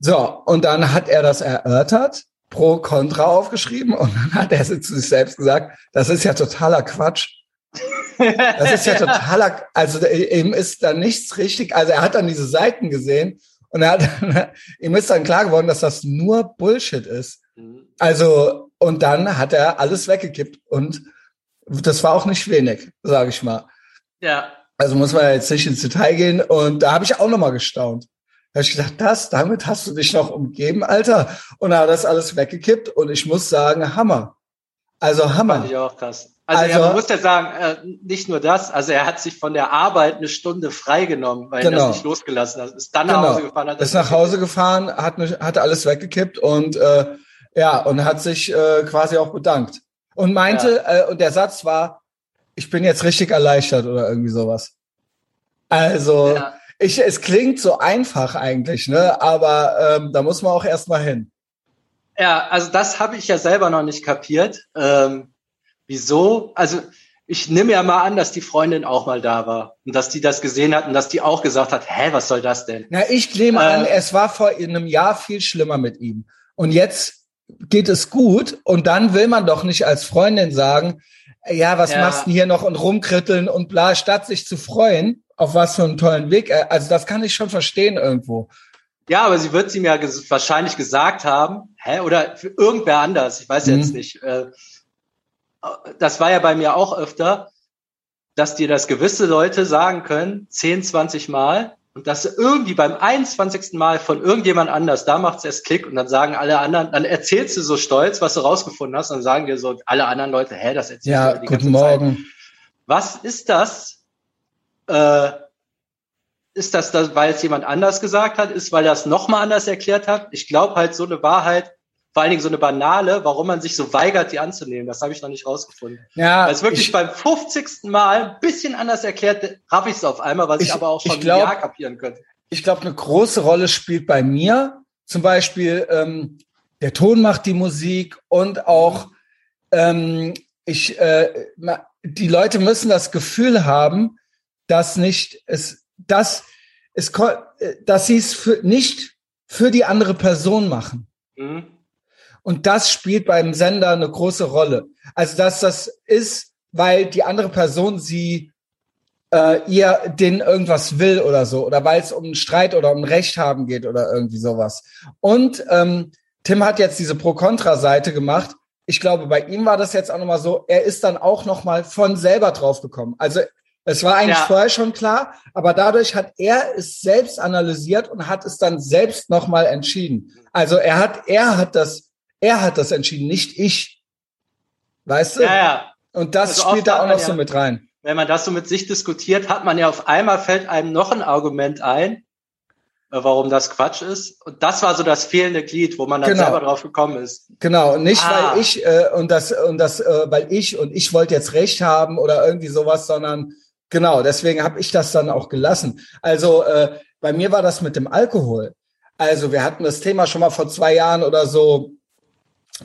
So, 0.01 0.43
und 0.45 0.65
dann 0.65 0.93
hat 0.93 1.09
er 1.09 1.23
das 1.23 1.41
erörtert, 1.41 2.25
pro 2.51 2.79
Contra 2.79 3.25
aufgeschrieben 3.25 3.95
und 3.95 4.15
dann 4.15 4.35
hat 4.35 4.53
er 4.53 4.65
zu 4.65 4.95
sich 4.95 5.09
selbst 5.09 5.37
gesagt, 5.37 5.79
das 5.93 6.09
ist 6.09 6.25
ja 6.25 6.35
totaler 6.35 6.83
Quatsch. 6.83 7.29
Das 8.19 8.73
ist 8.73 8.87
ja 8.87 8.95
totaler, 8.99 9.63
also 9.73 10.05
ihm 10.07 10.53
ist 10.53 10.83
da 10.83 10.93
nichts 10.93 11.39
richtig, 11.39 11.75
also 11.75 11.93
er 11.93 12.03
hat 12.03 12.15
dann 12.15 12.27
diese 12.27 12.47
Seiten 12.47 12.91
gesehen 12.91 13.41
und 13.71 13.83
er 13.83 13.93
hat, 13.93 14.53
ihm 14.81 14.97
ist 14.97 15.09
dann 15.09 15.25
klar 15.25 15.45
geworden, 15.45 15.69
dass 15.69 15.81
das 15.81 16.03
nur 16.05 16.55
Bullshit 16.59 17.07
ist. 17.07 17.41
Mhm. 17.55 17.87
Also, 17.99 18.71
und 18.79 19.03
dann 19.03 19.39
hat 19.39 19.53
er 19.53 19.79
alles 19.79 20.09
weggekippt 20.09 20.59
und 20.67 21.03
das 21.67 22.03
war 22.03 22.15
auch 22.15 22.27
nicht 22.27 22.49
wenig, 22.51 22.91
sage 23.03 23.31
ich 23.31 23.43
mal. 23.43 23.67
Ja. 24.21 24.53
Also 24.77 24.97
muss 24.97 25.13
man 25.13 25.33
jetzt 25.33 25.51
nicht 25.51 25.67
ins 25.67 25.83
Detail 25.83 26.15
gehen. 26.15 26.41
Und 26.41 26.83
da 26.83 26.93
habe 26.93 27.05
ich 27.05 27.19
auch 27.19 27.29
nochmal 27.29 27.53
gestaunt. 27.53 28.07
Da 28.53 28.59
habe 28.59 28.63
ich 28.63 28.77
gedacht, 28.77 28.95
das, 28.99 29.31
damit 29.31 29.67
hast 29.67 29.87
du 29.87 29.95
dich 29.95 30.13
noch 30.13 30.31
umgeben, 30.31 30.83
Alter. 30.83 31.37
Und 31.59 31.73
hat 31.73 31.89
das 31.89 32.05
alles 32.05 32.35
weggekippt. 32.35 32.89
Und 32.89 33.11
ich 33.11 33.27
muss 33.27 33.49
sagen, 33.49 33.95
Hammer. 33.95 34.37
Also 34.99 35.35
Hammer. 35.35 35.61
Fand 35.61 35.71
ich 35.71 35.77
auch 35.77 35.97
krass. 35.97 36.31
Also, 36.47 36.65
also 36.65 36.79
man 36.81 36.93
muss 36.95 37.09
ja 37.09 37.19
sagen, 37.19 37.47
äh, 37.61 37.77
nicht 38.03 38.29
nur 38.29 38.41
das, 38.41 38.73
also 38.73 38.91
er 38.91 39.07
hat 39.07 39.21
sich 39.21 39.39
von 39.39 39.55
der 39.55 39.73
Arbeit 39.73 40.17
eine 40.17 40.27
Stunde 40.27 40.73
freigenommen, 40.73 41.49
weil 41.49 41.63
genau. 41.63 41.77
er 41.77 41.87
das 41.87 41.97
nicht 41.97 42.05
losgelassen 42.05 42.61
hat. 42.61 42.73
Ist 42.73 42.93
dann 42.93 43.07
genau. 43.07 43.23
nach 43.23 43.29
Hause 43.35 43.43
gefahren. 43.43 43.71
Hat 43.71 43.81
ist 43.81 43.95
nach 43.95 44.11
Hause 44.11 44.39
gefahren, 44.41 44.97
hat, 44.97 45.17
hat 45.41 45.59
alles 45.59 45.87
weggekippt 45.87 46.39
und 46.39 46.75
äh, 46.75 47.07
ja, 47.55 47.79
und 47.79 48.05
hat 48.05 48.21
sich 48.21 48.53
äh, 48.53 48.83
quasi 48.83 49.17
auch 49.17 49.33
bedankt 49.33 49.81
und 50.17 50.33
meinte, 50.33 50.83
ja. 50.85 51.07
äh, 51.07 51.07
und 51.09 51.21
der 51.21 51.31
Satz 51.31 51.65
war, 51.65 52.03
ich 52.57 52.69
bin 52.69 52.83
jetzt 52.83 53.05
richtig 53.05 53.31
erleichtert 53.31 53.87
oder 53.87 54.09
irgendwie 54.09 54.31
sowas. 54.31 54.73
Also, 55.69 56.35
ja. 56.35 56.55
Ich, 56.81 56.99
es 56.99 57.21
klingt 57.21 57.61
so 57.61 57.79
einfach 57.79 58.35
eigentlich, 58.35 58.89
ne? 58.89 59.21
Aber 59.21 59.97
ähm, 59.97 60.13
da 60.13 60.23
muss 60.23 60.43
man 60.43 60.53
auch 60.53 60.65
erstmal 60.65 61.03
hin. 61.03 61.31
Ja, 62.19 62.49
also 62.49 62.71
das 62.71 62.99
habe 62.99 63.17
ich 63.17 63.29
ja 63.29 63.39
selber 63.39 63.71
noch 63.71 63.83
nicht 63.83 64.05
kapiert. 64.05 64.67
Ähm, 64.75 65.35
wieso? 65.87 66.53
Also 66.55 66.81
ich 67.27 67.49
nehme 67.49 67.73
ja 67.73 67.83
mal 67.83 68.03
an, 68.03 68.17
dass 68.17 68.33
die 68.33 68.41
Freundin 68.41 68.85
auch 68.85 69.07
mal 69.07 69.21
da 69.21 69.47
war 69.47 69.77
und 69.87 69.95
dass 69.95 70.09
die 70.09 70.21
das 70.21 70.41
gesehen 70.41 70.75
hat 70.75 70.89
und 70.89 70.95
dass 70.95 71.09
die 71.09 71.21
auch 71.21 71.43
gesagt 71.43 71.71
hat, 71.73 71.85
hä, 71.87 72.09
was 72.13 72.29
soll 72.29 72.41
das 72.41 72.67
denn? 72.67 72.87
Na, 72.91 73.09
ich 73.09 73.35
nehme 73.35 73.61
äh, 73.61 73.63
an, 73.63 73.85
es 73.85 74.13
war 74.13 74.29
vor 74.29 74.49
einem 74.49 74.87
Jahr 74.87 75.15
viel 75.15 75.41
schlimmer 75.41 75.79
mit 75.79 76.01
ihm. 76.01 76.25
Und 76.57 76.73
jetzt 76.73 77.27
geht 77.69 77.89
es 77.89 78.11
gut 78.11 78.59
und 78.65 78.87
dann 78.87 79.15
will 79.15 79.29
man 79.29 79.47
doch 79.47 79.65
nicht 79.65 79.87
als 79.87 80.05
Freundin 80.05 80.51
sagen, 80.51 81.03
ja, 81.49 81.79
was 81.79 81.93
ja. 81.93 82.01
machst 82.01 82.27
du 82.27 82.31
hier 82.31 82.47
noch 82.47 82.63
und 82.63 82.77
rumkritteln 82.77 83.49
und 83.49 83.69
bla, 83.69 83.95
statt 83.95 84.27
sich 84.27 84.47
zu 84.47 84.57
freuen, 84.57 85.25
auf 85.41 85.55
was 85.55 85.77
für 85.77 85.85
einen 85.85 85.97
tollen 85.97 86.31
Weg. 86.31 86.51
Äh, 86.51 86.67
also 86.69 86.89
das 86.89 87.07
kann 87.07 87.25
ich 87.25 87.35
schon 87.35 87.51
verstehen 87.51 87.97
irgendwo. 87.97 88.49
Ja, 89.09 89.27
aber 89.27 89.39
sie 89.39 89.53
wird 89.53 89.69
es 89.69 89.75
ihm 89.75 89.85
ja 89.85 89.97
ges 89.97 90.31
wahrscheinlich 90.31 90.77
gesagt 90.77 91.25
haben, 91.25 91.75
hä? 91.83 92.01
Oder 92.01 92.37
für 92.37 92.49
irgendwer 92.57 92.99
anders, 92.99 93.41
ich 93.41 93.49
weiß 93.49 93.67
mhm. 93.67 93.79
jetzt 93.79 93.95
nicht. 93.95 94.23
Äh, 94.23 94.47
das 95.99 96.21
war 96.21 96.31
ja 96.31 96.39
bei 96.39 96.55
mir 96.55 96.77
auch 96.77 96.97
öfter, 96.97 97.49
dass 98.35 98.55
dir 98.55 98.69
das 98.69 98.87
gewisse 98.87 99.27
Leute 99.27 99.67
sagen 99.67 100.05
können, 100.05 100.47
10, 100.51 100.83
20 100.83 101.29
Mal, 101.29 101.75
und 101.93 102.07
dass 102.07 102.25
irgendwie 102.25 102.75
beim 102.75 102.95
21. 102.95 103.73
Mal 103.73 103.99
von 103.99 104.23
irgendjemand 104.23 104.71
anders, 104.71 105.05
da 105.05 105.19
macht 105.19 105.39
es 105.39 105.45
erst 105.45 105.65
Klick 105.65 105.87
und 105.87 105.97
dann 105.97 106.07
sagen 106.07 106.37
alle 106.37 106.61
anderen, 106.61 106.93
dann 106.93 107.05
erzählst 107.05 107.57
du 107.57 107.63
so 107.63 107.77
stolz, 107.77 108.21
was 108.21 108.35
du 108.35 108.41
rausgefunden 108.41 108.97
hast, 108.97 109.11
und 109.11 109.17
dann 109.17 109.23
sagen 109.23 109.47
dir 109.47 109.59
so 109.59 109.81
alle 109.87 110.07
anderen 110.07 110.31
Leute, 110.31 110.55
hä, 110.55 110.73
das 110.73 110.91
erzählst 110.91 111.07
ja, 111.07 111.33
du 111.33 111.41
die 111.41 111.47
guten 111.47 111.51
ganze 111.51 111.71
Morgen. 111.71 112.17
Zeit. 112.17 112.27
Was 112.87 113.17
ist 113.17 113.49
das? 113.49 114.00
Äh, 114.91 115.33
ist 116.55 116.75
das, 116.75 116.91
das, 116.91 117.15
weil 117.15 117.33
es 117.33 117.43
jemand 117.43 117.65
anders 117.65 118.01
gesagt 118.01 118.39
hat? 118.39 118.51
Ist, 118.51 118.73
weil 118.73 118.85
er 118.85 118.93
es 118.93 119.07
nochmal 119.07 119.43
anders 119.43 119.69
erklärt 119.69 120.09
hat? 120.09 120.29
Ich 120.33 120.49
glaube 120.49 120.75
halt, 120.75 120.95
so 120.95 121.05
eine 121.05 121.23
Wahrheit 121.23 121.73
vor 122.13 122.23
allen 122.23 122.31
Dingen 122.31 122.43
so 122.43 122.49
eine 122.49 122.59
banale, 122.59 123.25
warum 123.25 123.47
man 123.47 123.61
sich 123.61 123.77
so 123.77 123.93
weigert, 123.93 124.33
die 124.33 124.41
anzunehmen. 124.41 124.87
Das 124.87 125.01
habe 125.01 125.13
ich 125.13 125.23
noch 125.23 125.29
nicht 125.29 125.47
rausgefunden. 125.47 126.05
Ja, 126.15 126.47
Weil 126.47 126.53
es 126.53 126.63
wirklich 126.63 126.87
ich, 126.87 126.93
beim 126.93 127.09
50. 127.09 127.85
Mal 127.85 128.23
ein 128.23 128.41
bisschen 128.41 128.75
anders 128.75 129.05
erklärt, 129.05 129.59
habe 129.71 129.91
ich 129.91 129.97
es 129.97 130.05
auf 130.05 130.21
einmal, 130.21 130.49
was 130.49 130.61
ich, 130.61 130.69
ich 130.69 130.75
aber 130.75 130.89
auch 130.89 131.01
schon 131.01 131.21
glaub, 131.21 131.41
Jahr 131.41 131.61
kapieren 131.61 131.99
könnte. 131.99 132.21
Ich 132.49 132.65
glaube, 132.65 132.81
eine 132.81 132.95
große 132.95 133.43
Rolle 133.43 133.69
spielt 133.69 134.09
bei 134.09 134.23
mir 134.23 134.83
zum 135.07 135.23
Beispiel 135.23 135.87
ähm, 135.91 136.39
der 136.81 136.93
Ton 136.93 137.21
macht 137.21 137.47
die 137.47 137.53
Musik 137.53 138.17
und 138.29 138.67
auch 138.67 139.09
ähm, 139.71 140.35
ich 140.65 140.99
äh, 140.99 141.49
die 142.03 142.29
Leute 142.29 142.59
müssen 142.59 142.89
das 142.89 143.13
Gefühl 143.13 143.65
haben, 143.65 144.19
dass 144.71 144.97
nicht 144.97 145.43
es 145.47 145.85
dass 145.97 146.45
es 146.93 147.11
äh, 147.11 147.77
dass 147.85 148.07
sie 148.07 148.17
es 148.17 148.35
für, 148.35 148.61
nicht 148.63 149.17
für 149.47 149.71
die 149.71 149.85
andere 149.85 150.15
Person 150.15 150.69
machen. 150.69 151.09
Mhm. 151.37 151.67
Und 152.43 152.67
das 152.67 152.91
spielt 152.91 153.27
beim 153.27 153.53
Sender 153.53 153.91
eine 153.91 154.11
große 154.11 154.45
Rolle. 154.45 154.87
Also 155.15 155.37
dass 155.37 155.61
das 155.61 155.89
ist, 156.07 156.53
weil 156.73 157.07
die 157.07 157.23
andere 157.23 157.49
Person 157.49 157.99
sie 157.99 158.53
äh, 159.33 159.61
ihr 159.67 160.13
den 160.15 160.41
irgendwas 160.41 160.99
will 160.99 161.21
oder 161.21 161.47
so 161.47 161.67
oder 161.67 161.85
weil 161.85 162.01
es 162.01 162.13
um 162.13 162.25
einen 162.25 162.35
Streit 162.35 162.75
oder 162.75 162.93
um 162.93 163.05
Recht 163.05 163.37
haben 163.37 163.67
geht 163.67 163.87
oder 163.87 164.13
irgendwie 164.13 164.39
sowas. 164.39 164.83
Und 165.21 165.65
ähm, 165.71 166.13
Tim 166.43 166.65
hat 166.65 166.79
jetzt 166.79 166.99
diese 166.99 167.15
Pro-Kontra-Seite 167.15 168.13
gemacht. 168.13 168.57
Ich 168.87 168.99
glaube, 168.99 169.27
bei 169.27 169.41
ihm 169.41 169.67
war 169.67 169.77
das 169.77 169.93
jetzt 169.93 170.11
auch 170.11 170.19
nochmal 170.19 170.41
so, 170.41 170.65
er 170.69 170.83
ist 170.85 171.05
dann 171.05 171.17
auch 171.17 171.45
nochmal 171.45 171.85
von 171.85 172.17
selber 172.17 172.51
draufgekommen. 172.51 173.15
Also 173.19 173.41
es 173.85 174.05
war 174.05 174.17
eigentlich 174.17 174.39
ja. 174.39 174.45
vorher 174.45 174.69
schon 174.69 174.93
klar, 174.93 175.35
aber 175.55 175.75
dadurch 175.75 176.15
hat 176.15 176.35
er 176.37 176.77
es 176.77 177.01
selbst 177.01 177.41
analysiert 177.41 178.09
und 178.09 178.29
hat 178.29 178.45
es 178.45 178.59
dann 178.59 178.79
selbst 178.79 179.31
nochmal 179.31 179.67
entschieden. 179.67 180.33
Also 180.53 180.77
er 180.77 180.99
hat, 180.99 181.23
er 181.27 181.57
hat 181.57 181.75
das 181.75 182.11
er 182.41 182.63
hat 182.63 182.79
das 182.79 182.91
entschieden, 182.91 183.29
nicht 183.29 183.59
ich. 183.59 184.03
Weißt 185.05 185.37
du? 185.37 185.43
Ja, 185.43 185.55
ja. 185.55 185.93
Und 186.13 186.35
das 186.35 186.59
also 186.59 186.71
spielt 186.71 186.87
da 186.87 187.03
auch 187.03 187.09
noch 187.09 187.19
so 187.19 187.35
mit 187.35 187.55
rein. 187.55 187.89
Wenn 188.03 188.17
man 188.17 188.27
das 188.27 188.47
so 188.47 188.51
mit 188.51 188.67
sich 188.67 188.87
diskutiert, 188.87 189.49
hat 189.49 189.65
man 189.65 189.79
ja 189.79 189.89
auf 189.89 190.09
einmal 190.09 190.39
fällt 190.39 190.69
einem 190.69 190.93
noch 190.93 191.13
ein 191.13 191.23
Argument 191.23 191.83
ein, 191.83 192.25
äh, 193.13 193.19
warum 193.23 193.51
das 193.51 193.71
Quatsch 193.71 194.01
ist. 194.01 194.45
Und 194.45 194.63
das 194.63 194.83
war 194.83 194.95
so 194.95 195.03
das 195.03 195.25
fehlende 195.25 195.63
Glied, 195.63 195.99
wo 195.99 196.07
man 196.07 196.23
dann 196.23 196.31
genau. 196.31 196.45
selber 196.45 196.61
drauf 196.61 196.83
gekommen 196.83 197.23
ist. 197.23 197.47
Genau, 197.61 197.95
und 197.95 198.05
nicht 198.05 198.25
ah. 198.25 198.55
weil 198.55 198.61
ich 198.61 198.85
äh, 198.85 199.11
und 199.15 199.31
das 199.31 199.53
und 199.53 199.77
das 199.77 200.01
äh, 200.01 200.31
weil 200.31 200.51
ich 200.51 200.79
und 200.79 200.93
ich 200.93 201.13
wollte 201.13 201.35
jetzt 201.35 201.53
recht 201.53 201.83
haben 201.83 202.19
oder 202.19 202.47
irgendwie 202.47 202.69
sowas, 202.69 203.07
sondern 203.07 203.53
genau, 203.91 204.23
deswegen 204.23 204.63
habe 204.63 204.81
ich 204.81 204.91
das 204.91 205.13
dann 205.13 205.29
auch 205.29 205.49
gelassen. 205.49 206.01
Also 206.23 206.63
äh, 206.65 206.99
bei 207.21 207.33
mir 207.33 207.53
war 207.53 207.63
das 207.63 207.83
mit 207.83 207.97
dem 207.97 208.07
Alkohol. 208.07 208.75
Also 209.19 209.53
wir 209.53 209.63
hatten 209.63 209.85
das 209.85 210.01
Thema 210.01 210.27
schon 210.27 210.41
mal 210.41 210.51
vor 210.51 210.69
zwei 210.69 210.95
Jahren 210.95 211.23
oder 211.23 211.47
so 211.47 211.93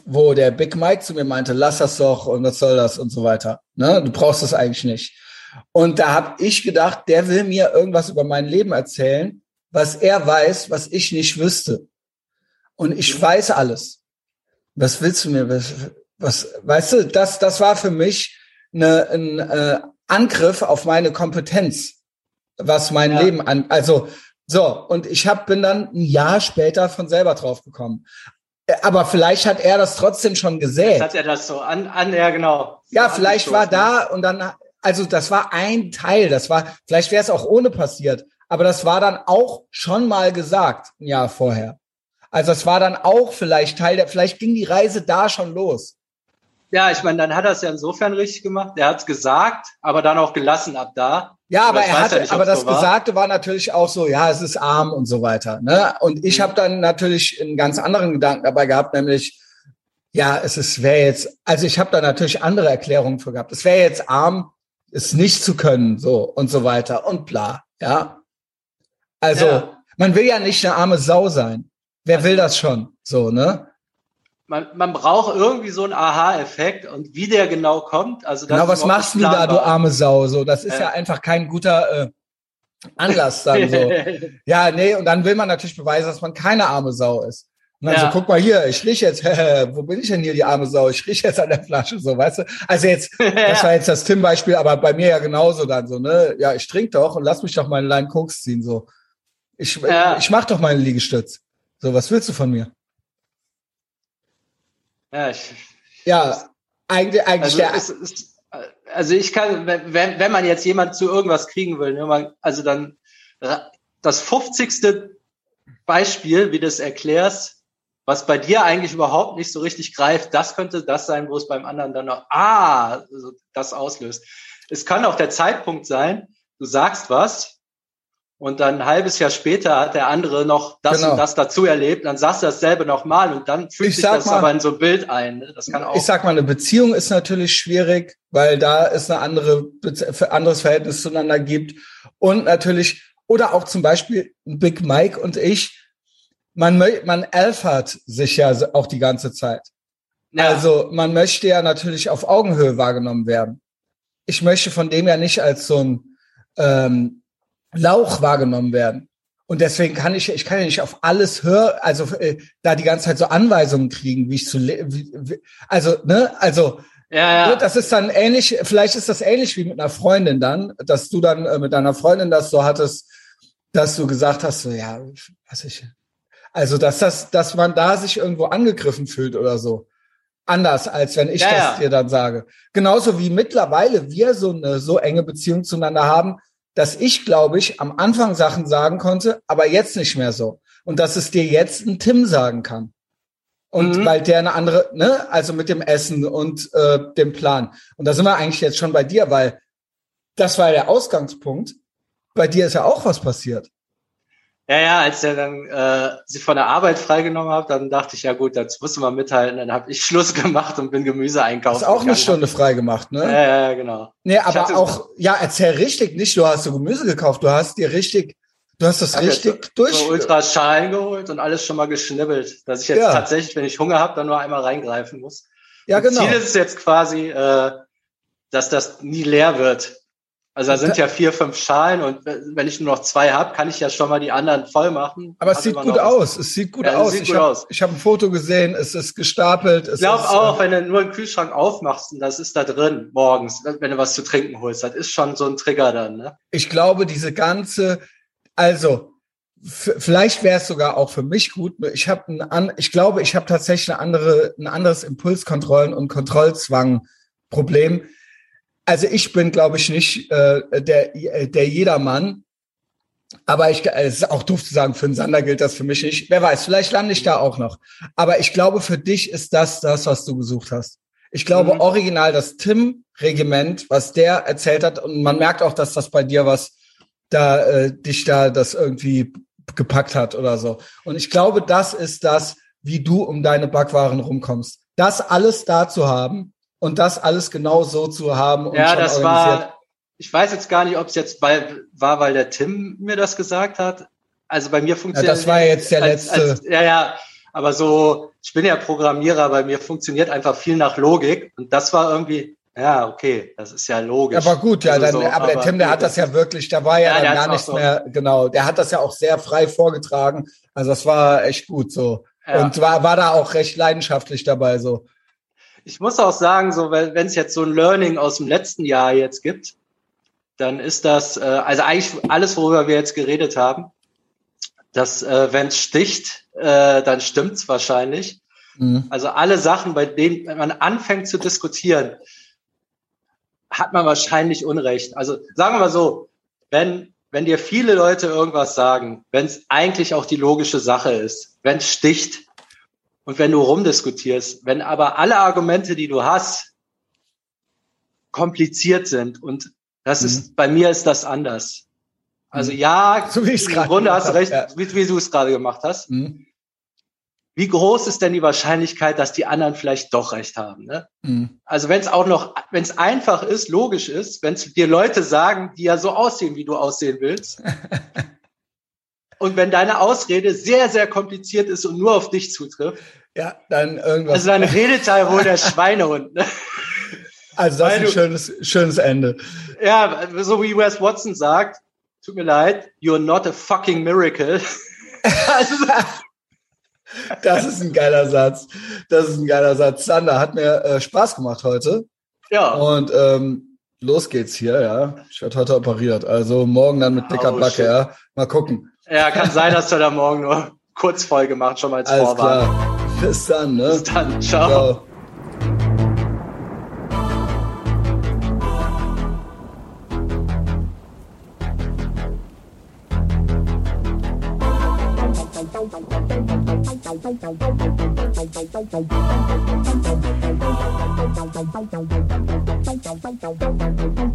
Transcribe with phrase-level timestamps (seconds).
[0.04, 3.10] wo der Big Mike zu mir meinte, lass das doch und was soll das und
[3.10, 3.62] so weiter.
[3.76, 4.02] Ne?
[4.04, 5.18] Du brauchst das eigentlich nicht.
[5.72, 9.42] Und da habe ich gedacht, der will mir irgendwas über mein Leben erzählen,
[9.72, 11.88] was er weiß, was ich nicht wüsste.
[12.76, 14.02] Und ich weiß alles.
[14.76, 15.48] Was willst du mir?
[15.48, 15.74] Was,
[16.18, 17.06] was weißt du?
[17.06, 18.38] Das, das war für mich
[18.74, 22.02] eine, ein äh, Angriff auf meine Kompetenz,
[22.58, 23.22] was mein ja.
[23.22, 23.66] Leben an.
[23.70, 24.08] Also
[24.48, 28.06] so und ich hab, bin dann ein Jahr später von selber drauf gekommen.
[28.82, 31.02] Aber vielleicht hat er das trotzdem schon gesehen.
[31.02, 32.82] Hat er das so an, an ja genau.
[32.90, 37.22] Ja, vielleicht war da und dann, also das war ein Teil, das war, vielleicht wäre
[37.22, 41.80] es auch ohne passiert, aber das war dann auch schon mal gesagt, ein Jahr vorher.
[42.32, 45.96] Also es war dann auch vielleicht Teil der, vielleicht ging die Reise da schon los.
[46.72, 48.74] Ja, ich meine, dann hat er es ja insofern richtig gemacht.
[48.78, 51.38] Er hat es gesagt, aber dann auch gelassen ab da.
[51.48, 52.76] Ja, aber er hatte, ja nicht, aber das so war.
[52.76, 55.62] Gesagte war natürlich auch so, ja, es ist arm und so weiter.
[55.62, 55.96] Ne?
[56.00, 56.44] Und ich mhm.
[56.44, 59.40] habe dann natürlich einen ganz anderen Gedanken dabei gehabt, nämlich,
[60.12, 63.52] ja, es ist wäre jetzt, also ich habe da natürlich andere Erklärungen für gehabt.
[63.52, 64.52] Es wäre jetzt arm,
[64.92, 68.22] es nicht zu können, so und so weiter und bla, ja.
[69.20, 69.78] Also ja.
[69.98, 71.70] man will ja nicht eine arme Sau sein.
[72.06, 73.68] Wer also, will das schon, so ne?
[74.48, 78.26] Man, man braucht irgendwie so einen Aha-Effekt und wie der genau kommt.
[78.26, 80.28] Also das genau, was machst du da, du arme Sau?
[80.28, 80.82] So, das ist äh.
[80.82, 82.10] ja einfach kein guter äh,
[82.96, 83.92] Anlass dann so.
[84.46, 87.48] ja, nee, und dann will man natürlich beweisen, dass man keine arme Sau ist.
[87.82, 88.02] Und dann ja.
[88.12, 89.24] so, guck mal hier, ich riech jetzt,
[89.76, 90.90] wo bin ich denn hier, die arme Sau?
[90.90, 92.44] Ich riech jetzt an der Flasche, so, weißt du?
[92.68, 96.36] Also jetzt, das war jetzt das Tim-Beispiel, aber bei mir ja genauso dann so, ne?
[96.38, 98.88] Ja, ich trink doch und lass mich doch mal einen Line Koks ziehen, so.
[99.58, 100.18] Ich, ja.
[100.18, 101.40] ich mach doch meine Liegestütz.
[101.80, 102.72] So, was willst du von mir?
[105.16, 105.54] Ja, ich,
[106.04, 106.50] ja
[106.90, 108.36] eigentlich, eigentlich also, der, es,
[108.94, 112.64] also ich kann, wenn, wenn man jetzt jemand zu irgendwas kriegen will, ne, man, also
[112.64, 112.98] dann
[114.02, 115.12] das 50.
[115.86, 117.64] Beispiel, wie du es erklärst,
[118.06, 121.48] was bei dir eigentlich überhaupt nicht so richtig greift, das könnte das sein, wo es
[121.48, 123.04] beim anderen dann noch, ah,
[123.54, 124.26] das auslöst.
[124.70, 126.28] Es kann auch der Zeitpunkt sein,
[126.60, 127.55] du sagst was,
[128.38, 131.12] und dann ein halbes Jahr später hat der andere noch das genau.
[131.12, 134.26] und das dazu erlebt, dann sagst du dasselbe nochmal und dann fühlt ich sich das
[134.26, 135.40] mal, aber in so ein Bild ein.
[135.40, 135.54] Ne?
[135.56, 135.96] Das kann auch.
[135.96, 139.66] Ich sag mal, eine Beziehung ist natürlich schwierig, weil da es eine andere,
[140.30, 141.80] anderes Verhältnis zueinander gibt.
[142.20, 145.82] Und natürlich, oder auch zum Beispiel Big Mike und ich,
[146.54, 149.62] man, man elfert sich ja auch die ganze Zeit.
[150.32, 150.50] Ja.
[150.50, 153.62] Also man möchte ja natürlich auf Augenhöhe wahrgenommen werden.
[154.26, 156.18] Ich möchte von dem ja nicht als so ein
[156.58, 157.22] ähm,
[157.76, 159.10] Lauch wahrgenommen werden.
[159.48, 162.84] Und deswegen kann ich, ich kann ja nicht auf alles hören, also äh, da die
[162.84, 166.80] ganze Zeit so Anweisungen kriegen, wie ich zu, wie, wie, also ne, also
[167.12, 167.48] ja, ja.
[167.50, 168.58] Ne, das ist dann ähnlich.
[168.64, 171.94] Vielleicht ist das ähnlich wie mit einer Freundin dann, dass du dann äh, mit deiner
[171.94, 173.12] Freundin das so hattest,
[173.72, 175.00] dass du gesagt hast, so ja,
[175.50, 175.86] was ich,
[176.52, 179.88] also dass das, dass man da sich irgendwo angegriffen fühlt oder so.
[180.48, 182.46] Anders als wenn ich ja, das dir dann sage.
[182.74, 186.38] Genauso wie mittlerweile wir so eine so enge Beziehung zueinander haben,
[186.76, 190.62] dass ich, glaube ich, am Anfang Sachen sagen konnte, aber jetzt nicht mehr so.
[190.84, 192.94] Und dass es dir jetzt ein Tim sagen kann.
[193.72, 194.06] Und mhm.
[194.06, 197.74] weil der eine andere, ne, also mit dem Essen und äh, dem Plan.
[197.98, 199.60] Und da sind wir eigentlich jetzt schon bei dir, weil
[200.36, 201.74] das war der Ausgangspunkt.
[202.36, 203.70] Bei dir ist ja auch was passiert.
[204.68, 208.24] Ja, ja, als er dann äh, sich von der Arbeit freigenommen hat, dann dachte ich,
[208.24, 209.58] ja gut, jetzt musst du mal mithalten.
[209.58, 211.82] Dann habe ich Schluss gemacht und bin Gemüse einkaufen.
[211.82, 213.24] Hast auch eine Stunde frei gemacht, ne?
[213.24, 214.14] Ja, ja, genau.
[214.24, 217.94] Nee, aber auch, ja, erzähl richtig nicht, du hast so Gemüse gekauft, du hast dir
[217.94, 218.36] richtig,
[218.80, 219.94] du hast das richtig durch.
[219.94, 223.14] So Ultraschalen geholt und alles schon mal geschnibbelt, dass ich jetzt ja.
[223.14, 225.46] tatsächlich, wenn ich Hunger habe, dann nur einmal reingreifen muss.
[225.86, 226.22] Ja, genau.
[226.22, 227.72] Ziel ist es jetzt quasi, äh,
[228.50, 229.96] dass das nie leer wird.
[230.58, 233.68] Also da sind ja vier, fünf Schalen und wenn ich nur noch zwei habe, kann
[233.68, 235.36] ich ja schon mal die anderen voll machen.
[235.40, 236.38] Aber es sieht gut aus.
[236.38, 237.12] Es sieht gut ja, aus.
[237.12, 239.90] Sieht ich habe hab ein Foto gesehen, es ist gestapelt.
[239.90, 243.10] ich glaube auch, äh, wenn du nur einen Kühlschrank aufmachst und das ist da drin
[243.12, 246.16] morgens, wenn du was zu trinken holst, das ist schon so ein Trigger dann.
[246.16, 246.38] Ne?
[246.52, 248.00] Ich glaube, diese ganze,
[248.56, 249.12] also
[249.62, 251.74] vielleicht wäre es sogar auch für mich gut.
[251.94, 257.02] Ich habe ein, ich glaube, ich habe tatsächlich eine andere, ein anderes Impulskontrollen und Kontrollzwang
[257.50, 258.04] Problem
[258.86, 262.44] also ich bin, glaube ich, nicht äh, der, äh, der Jedermann.
[263.48, 266.04] Aber ich, es ist auch doof zu sagen, für einen Sander gilt das für mich
[266.04, 266.30] nicht.
[266.30, 267.80] Wer weiß, vielleicht lande ich da auch noch.
[268.16, 271.00] Aber ich glaube, für dich ist das das, was du gesucht hast.
[271.32, 271.82] Ich glaube, mhm.
[271.82, 276.46] original das Tim-Regiment, was der erzählt hat, und man merkt auch, dass das bei dir
[276.46, 276.78] was
[277.30, 279.34] da, äh, dich da das irgendwie
[279.76, 280.78] gepackt hat oder so.
[281.04, 284.80] Und ich glaube, das ist das, wie du um deine Backwaren rumkommst.
[284.96, 286.54] Das alles da zu haben,
[286.86, 288.68] und das alles genau so zu haben.
[288.68, 289.80] Und ja, das war,
[290.20, 293.36] ich weiß jetzt gar nicht, ob es jetzt bei, war, weil der Tim mir das
[293.36, 294.06] gesagt hat.
[294.48, 295.34] Also bei mir funktioniert.
[295.34, 296.42] Ja, das war jetzt der als, letzte.
[296.52, 297.16] Als, ja, ja.
[297.54, 301.54] Aber so, ich bin ja Programmierer, bei mir funktioniert einfach viel nach Logik.
[301.58, 304.46] Und das war irgendwie, ja, okay, das ist ja logisch.
[304.46, 306.84] Aber gut, ja, also dann, so, aber, der Tim, der hat das ja wirklich, da
[306.84, 307.74] war ja, ja dann gar nichts so.
[307.74, 310.46] mehr, genau, der hat das ja auch sehr frei vorgetragen.
[310.76, 312.26] Also das war echt gut so.
[312.46, 312.64] Ja.
[312.64, 315.08] Und war, war da auch recht leidenschaftlich dabei so
[315.86, 319.14] ich muss auch sagen, so wenn es jetzt so ein Learning aus dem letzten Jahr
[319.14, 319.76] jetzt gibt,
[320.58, 323.92] dann ist das, äh, also eigentlich alles, worüber wir jetzt geredet haben,
[324.94, 328.42] dass äh, wenn es sticht, äh, dann stimmt's wahrscheinlich.
[328.78, 329.06] Mhm.
[329.10, 332.16] Also alle Sachen, bei denen wenn man anfängt zu diskutieren,
[333.70, 335.16] hat man wahrscheinlich Unrecht.
[335.18, 336.30] Also sagen wir mal so,
[336.72, 341.58] wenn wenn dir viele Leute irgendwas sagen, wenn es eigentlich auch die logische Sache ist,
[341.64, 342.45] wenn es sticht,
[343.26, 346.74] und wenn du rumdiskutierst, wenn aber alle Argumente, die du hast,
[348.32, 349.72] kompliziert sind und
[350.04, 350.28] das mhm.
[350.28, 351.88] ist, bei mir ist das anders.
[352.50, 352.78] Also mhm.
[352.78, 354.68] ja, so wie im Grunde hast du recht, ja.
[354.76, 356.10] wie, wie du es gerade gemacht hast.
[356.10, 356.46] Mhm.
[357.58, 360.86] Wie groß ist denn die Wahrscheinlichkeit, dass die anderen vielleicht doch recht haben?
[360.86, 361.08] Ne?
[361.24, 361.62] Mhm.
[361.64, 365.24] Also wenn es auch noch, wenn es einfach ist, logisch ist, wenn es dir Leute
[365.24, 367.64] sagen, die ja so aussehen, wie du aussehen willst,
[369.40, 373.02] Und wenn deine Ausrede sehr, sehr kompliziert ist und nur auf dich zutrifft.
[373.36, 374.36] Ja, dann irgendwas.
[374.36, 376.34] Also dann redet da wohl der Schweinehund.
[376.34, 376.46] Ne?
[377.58, 379.38] Also das ist ein schönes, schönes Ende.
[379.82, 381.82] Ja, so wie Wes Watson sagt,
[382.24, 384.60] tut mir leid, you're not a fucking miracle.
[385.48, 385.86] also,
[387.44, 388.68] das ist ein geiler Satz.
[389.10, 390.06] Das ist ein geiler Satz.
[390.06, 392.06] Sander, hat mir äh, Spaß gemacht heute.
[392.52, 392.74] Ja.
[392.74, 395.16] Und ähm, los geht's hier, ja.
[395.30, 396.26] Ich werde heute operiert.
[396.26, 397.86] Also morgen dann mit dicker oh, Backe, shit.
[397.86, 398.16] ja.
[398.36, 398.92] Mal gucken.
[399.10, 402.66] Ja, kann sein, dass du da morgen nur Kurzfolge macht, schon mal als Alles Vorwarn.
[402.66, 402.98] Klar.
[403.22, 403.90] Bis dann, ne?
[403.90, 404.42] Bis dann.
[404.42, 404.70] Ciao.
[404.70, 405.02] Ciao.
[423.78, 424.35] Thank